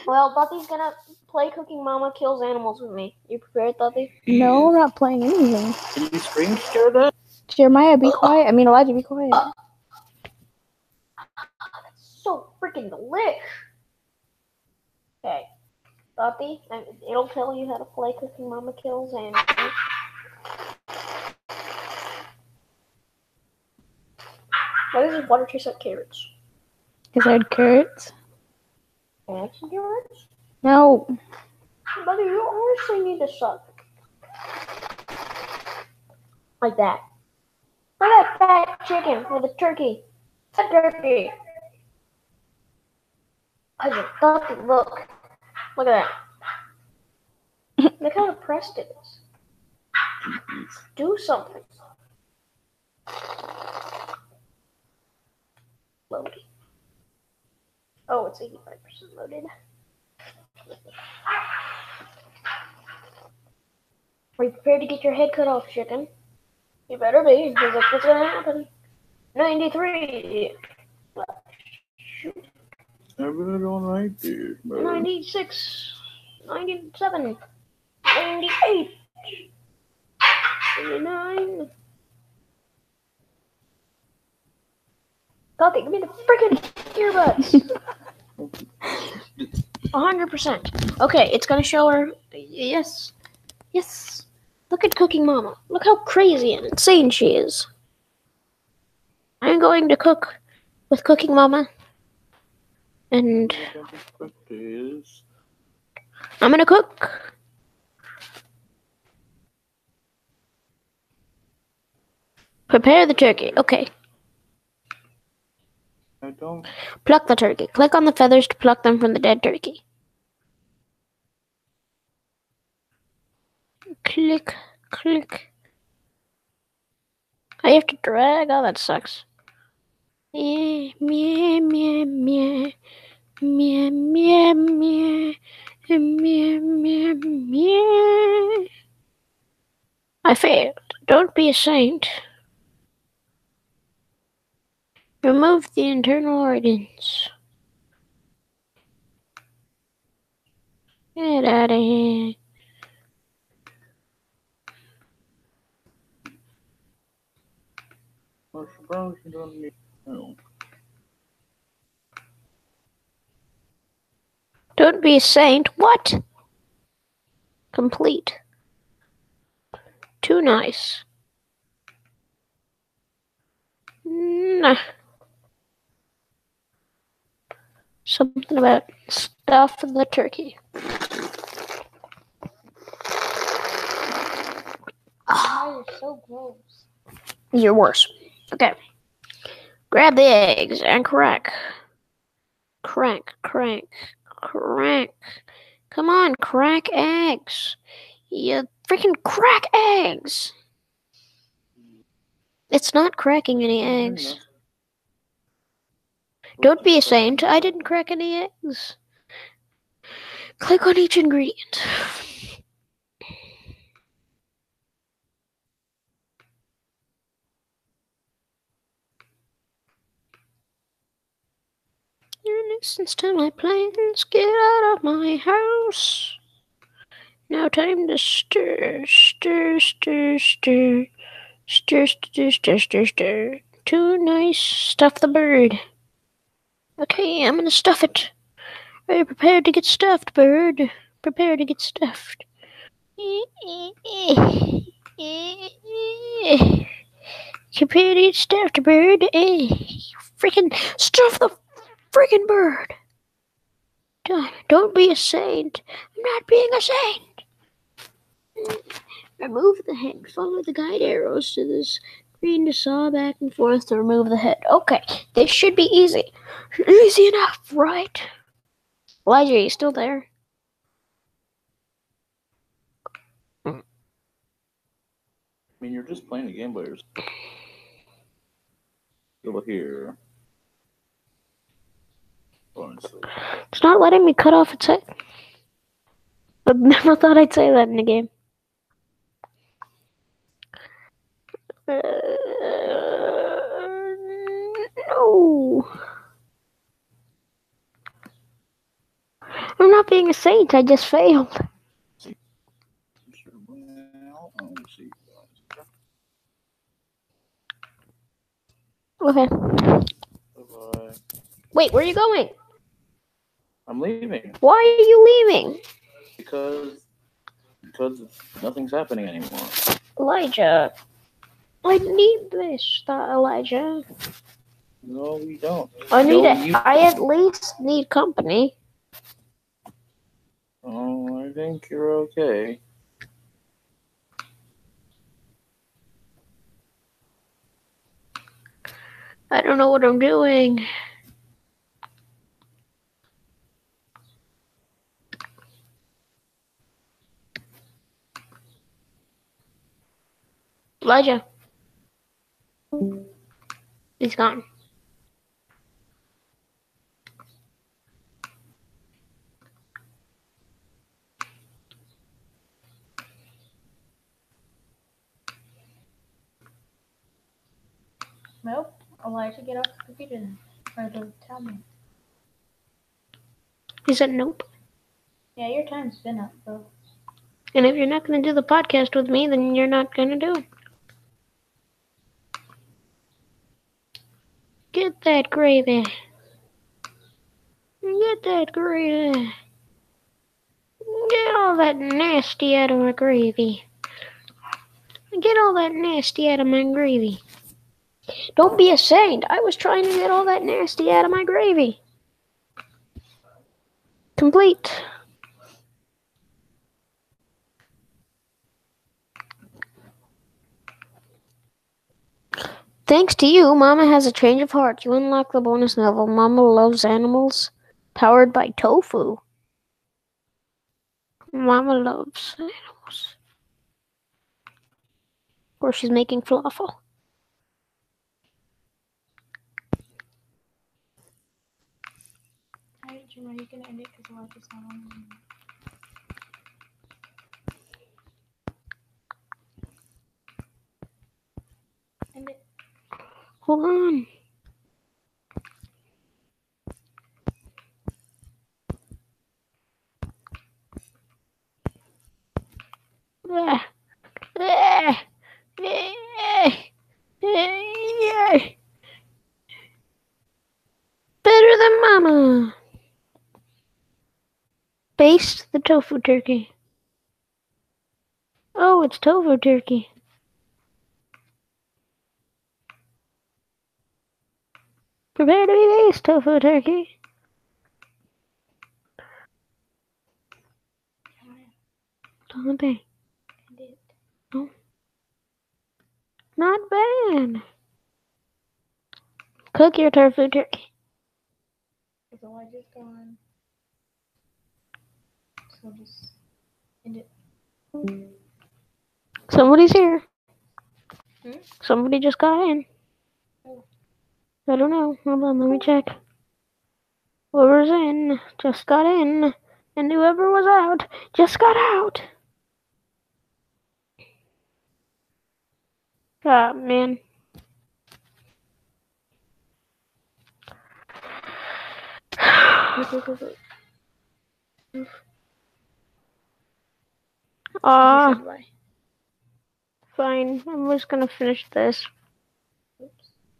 [0.06, 0.92] well, Buffy's gonna
[1.28, 3.14] play Cooking Mama Kills Animals with me.
[3.28, 4.12] You prepared, Buffy?
[4.26, 5.74] no, I'm not playing anything.
[5.92, 7.14] Can you screen share that?
[7.48, 8.46] Jeremiah, be quiet.
[8.46, 9.34] I mean, Elijah, be quiet.
[9.34, 9.50] Uh,
[11.84, 13.36] that's So freaking delish.
[15.24, 15.42] Okay.
[16.16, 16.60] Buffy,
[17.10, 19.72] it'll tell you how to play Cooking Mama Kills Animals.
[24.92, 26.28] Why does this water taste like carrots?
[27.12, 28.12] Because I had carrots.
[29.28, 30.26] And carrots?
[30.62, 31.06] No.
[32.04, 33.68] Buddy, you honestly need to suck.
[36.60, 37.00] Like that.
[38.00, 40.02] Look at that fat chicken with a turkey.
[40.50, 41.30] It's A turkey.
[43.80, 45.08] I just thought, look.
[45.76, 46.06] Look at
[47.78, 47.94] that.
[48.00, 49.20] Look how depressed it is.
[50.96, 51.62] Do something.
[56.12, 56.32] Loading.
[58.10, 59.44] Oh, it's 85% loaded.
[64.38, 66.06] Are you prepared to get your head cut off, chicken?
[66.90, 68.68] You better be, because that's what's gonna happen.
[69.34, 70.54] 93.
[71.96, 72.44] Shoot.
[73.18, 74.58] I really don't like this.
[74.64, 75.92] 96.
[76.46, 77.38] 97.
[78.04, 78.90] 98.
[80.78, 81.70] 89.
[85.62, 86.58] Coffee, give me the freaking
[86.98, 87.70] earbuds.
[89.94, 91.00] 100%.
[91.00, 92.10] Okay, it's gonna show her.
[92.32, 93.12] Yes.
[93.70, 94.26] Yes.
[94.72, 95.54] Look at Cooking Mama.
[95.68, 97.68] Look how crazy and insane she is.
[99.40, 100.34] I'm going to cook
[100.90, 101.68] with Cooking Mama.
[103.12, 103.56] And
[106.40, 107.32] I'm gonna cook.
[112.66, 113.52] Prepare the turkey.
[113.56, 113.88] Okay.
[117.04, 117.66] Pluck the turkey.
[117.66, 119.84] Click on the feathers to pluck them from the dead turkey.
[124.04, 124.54] Click,
[124.90, 125.52] click.
[127.64, 128.48] I have to drag.
[128.50, 129.24] Oh, that sucks.
[130.34, 132.70] Meow, meow, meow, meow.
[133.40, 135.34] Meow, meow, meow.
[135.88, 138.66] Meow, meow, meow.
[140.24, 140.78] I failed.
[141.06, 142.08] Don't be a saint.
[145.24, 147.30] Remove the internal organs.
[151.14, 152.34] Get out of here.
[158.52, 159.72] Well, suppose you don't need.
[160.06, 160.34] No.
[164.76, 165.68] Don't be a saint.
[165.76, 166.20] What?
[167.70, 168.40] Complete.
[170.20, 171.04] Too nice.
[174.04, 174.76] Nah.
[178.12, 180.58] Something about stuff the turkey.
[185.30, 186.84] Oh, you're so gross.
[187.54, 188.06] You're worse.
[188.52, 188.74] Okay.
[189.88, 191.54] Grab the eggs and crack.
[192.82, 193.84] Crack, crack,
[194.26, 195.08] crack.
[195.88, 197.78] Come on, crack eggs.
[198.28, 200.52] You freaking crack eggs.
[202.68, 204.38] It's not cracking any eggs.
[206.62, 207.42] Don't be a saint.
[207.42, 208.96] I didn't crack any eggs.
[210.60, 211.82] Click on each ingredient.
[222.44, 224.22] You're a nuisance to my plans.
[224.30, 226.38] Get out of my house.
[227.50, 231.06] Now time to stir, stir, stir, stir,
[231.66, 233.60] stir, stir, stir, stir, stir.
[233.84, 234.60] Too nice.
[234.60, 235.80] Stuff the bird.
[237.02, 238.30] Okay, I'm gonna stuff it.
[239.08, 240.88] Are you prepared to get stuffed, bird?
[241.20, 242.44] Prepare to get stuffed.
[247.74, 249.20] Prepare to get stuffed, bird.
[250.38, 251.50] Freaking stuff the
[252.12, 252.94] freaking bird.
[254.68, 255.82] Don't, be a saint.
[255.88, 257.22] I'm not being a saint.
[259.40, 260.22] Remove the head.
[260.32, 261.84] Follow the guide arrows to the
[262.42, 264.58] screen to saw back and forth to remove the head.
[264.68, 265.00] Okay,
[265.34, 266.24] this should be easy.
[266.88, 268.20] Easy enough, right?
[269.24, 270.26] Elijah, are you still there?
[273.64, 273.70] I
[275.80, 277.02] mean, you're just playing a game by yourself.
[279.46, 280.16] Over here.
[282.74, 283.20] Honestly.
[283.70, 285.02] It's not letting me cut off its head.
[286.66, 288.28] I never thought I'd say that in a game.
[291.88, 292.00] Uh,
[295.08, 295.88] no.
[299.78, 300.74] I'm not being a saint.
[300.74, 301.48] I just failed.
[303.66, 305.10] Well, let me see.
[309.20, 309.46] Okay.
[309.46, 311.10] Bye-bye.
[311.74, 312.48] Wait, where are you going?
[313.88, 315.80] I'm leaving Why are you leaving?
[316.36, 317.00] because
[317.82, 318.22] because
[318.62, 319.60] nothing's happening anymore.
[320.18, 320.92] Elijah.
[321.84, 324.02] I need this, thought Elijah.
[325.02, 325.90] No, we don't.
[326.12, 326.58] I need it.
[326.66, 328.74] you- I at least need company.
[330.84, 332.80] Oh, I think you're okay.
[339.50, 340.84] I don't know what I'm doing.
[351.02, 351.44] Elijah.
[354.18, 354.62] He's gone.
[368.64, 368.94] Nope.
[369.24, 370.58] Elijah, get off the computer then.
[370.96, 371.78] Or don't tell me.
[374.06, 374.62] He said nope.
[375.56, 376.84] Yeah, your time's been up, bro.
[377.74, 380.28] And if you're not going to do the podcast with me, then you're not going
[380.28, 380.64] to do it.
[384.92, 386.04] Get that gravy.
[388.02, 389.52] Get that gravy.
[391.30, 393.84] Get all that nasty out of my gravy.
[395.40, 397.40] Get all that nasty out of my gravy.
[398.54, 399.44] Don't be a saint.
[399.48, 401.98] I was trying to get all that nasty out of my gravy.
[404.36, 405.02] Complete.
[413.12, 415.04] Thanks to you, Mama has a change of heart.
[415.04, 417.70] You unlock the bonus level, Mama Loves Animals,
[418.14, 419.36] powered by tofu.
[421.52, 423.36] Mama loves animals.
[425.78, 426.94] Or she's making falafel.
[433.06, 435.38] Alright, Jim, are you gonna end it because Elijah's not on anymore?
[442.34, 442.62] End it.
[443.72, 444.26] Hold on.
[461.42, 462.74] Better than Mama.
[465.16, 466.72] Baste the tofu turkey.
[468.74, 470.11] Oh, it's tofu turkey.
[475.34, 477.18] Prepare to be based, tofu turkey.
[482.50, 482.82] Don't?
[482.82, 484.68] End it.
[486.56, 487.62] Not bad.
[489.72, 490.92] Cook your tofu turkey.
[492.30, 493.38] Because Elijah's gone.
[495.80, 496.32] So just
[497.06, 497.28] end it.
[499.50, 500.22] Somebody's here.
[501.42, 501.52] Hmm?
[501.80, 502.84] Somebody just got in.
[504.68, 505.16] I don't know.
[505.24, 506.04] Hold on, let me check.
[507.52, 509.52] Whoever's in just got in,
[509.96, 512.22] and whoever was out just got out.
[516.44, 517.18] Ah, man.
[527.84, 528.64] Ah, why.
[530.16, 530.62] fine.
[530.68, 532.06] I'm just gonna finish this.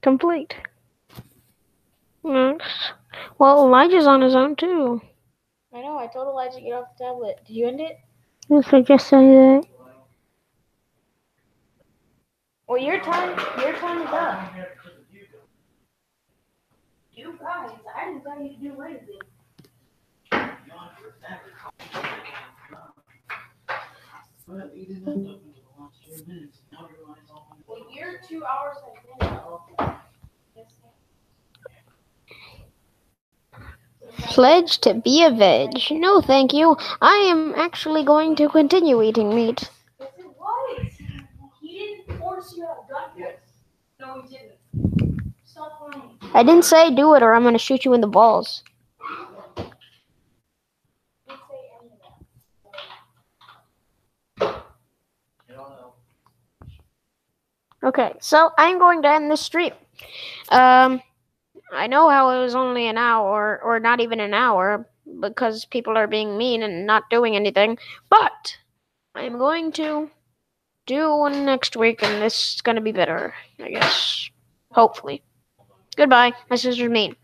[0.03, 0.55] Complete.
[2.25, 2.93] Next.
[3.39, 5.01] Well, Elijah's on his own too.
[5.75, 5.99] I know.
[5.99, 7.41] I told Elijah to get off the tablet.
[7.47, 7.99] Did you end it?
[8.49, 9.65] Yes, I just say that.
[12.69, 13.39] Well, your time.
[13.61, 14.53] Your time is up.
[17.13, 19.19] You guys, I didn't tell you to do anything.
[24.47, 26.59] But you didn't end up until the last few minutes.
[26.73, 28.77] Now your line's all Well, your two hours
[29.21, 30.02] been up.
[34.33, 35.73] Pledge to be a veg.
[35.91, 36.75] No, thank you.
[37.03, 39.69] I am actually going to continue eating meat.
[46.33, 48.63] I didn't say do it or I'm gonna shoot you in the balls.
[57.85, 59.73] Okay, so I'm going to end this stream.
[60.49, 61.03] Um,
[61.73, 64.89] I know how it was only an hour, or not even an hour,
[65.21, 67.79] because people are being mean and not doing anything.
[68.11, 68.57] But
[69.15, 70.11] I'm going to
[70.87, 74.31] do one next week, and this is going to be better, I guess.
[74.73, 75.23] Hopefully.
[75.97, 76.33] Goodbye.
[76.51, 77.17] My sister's mean.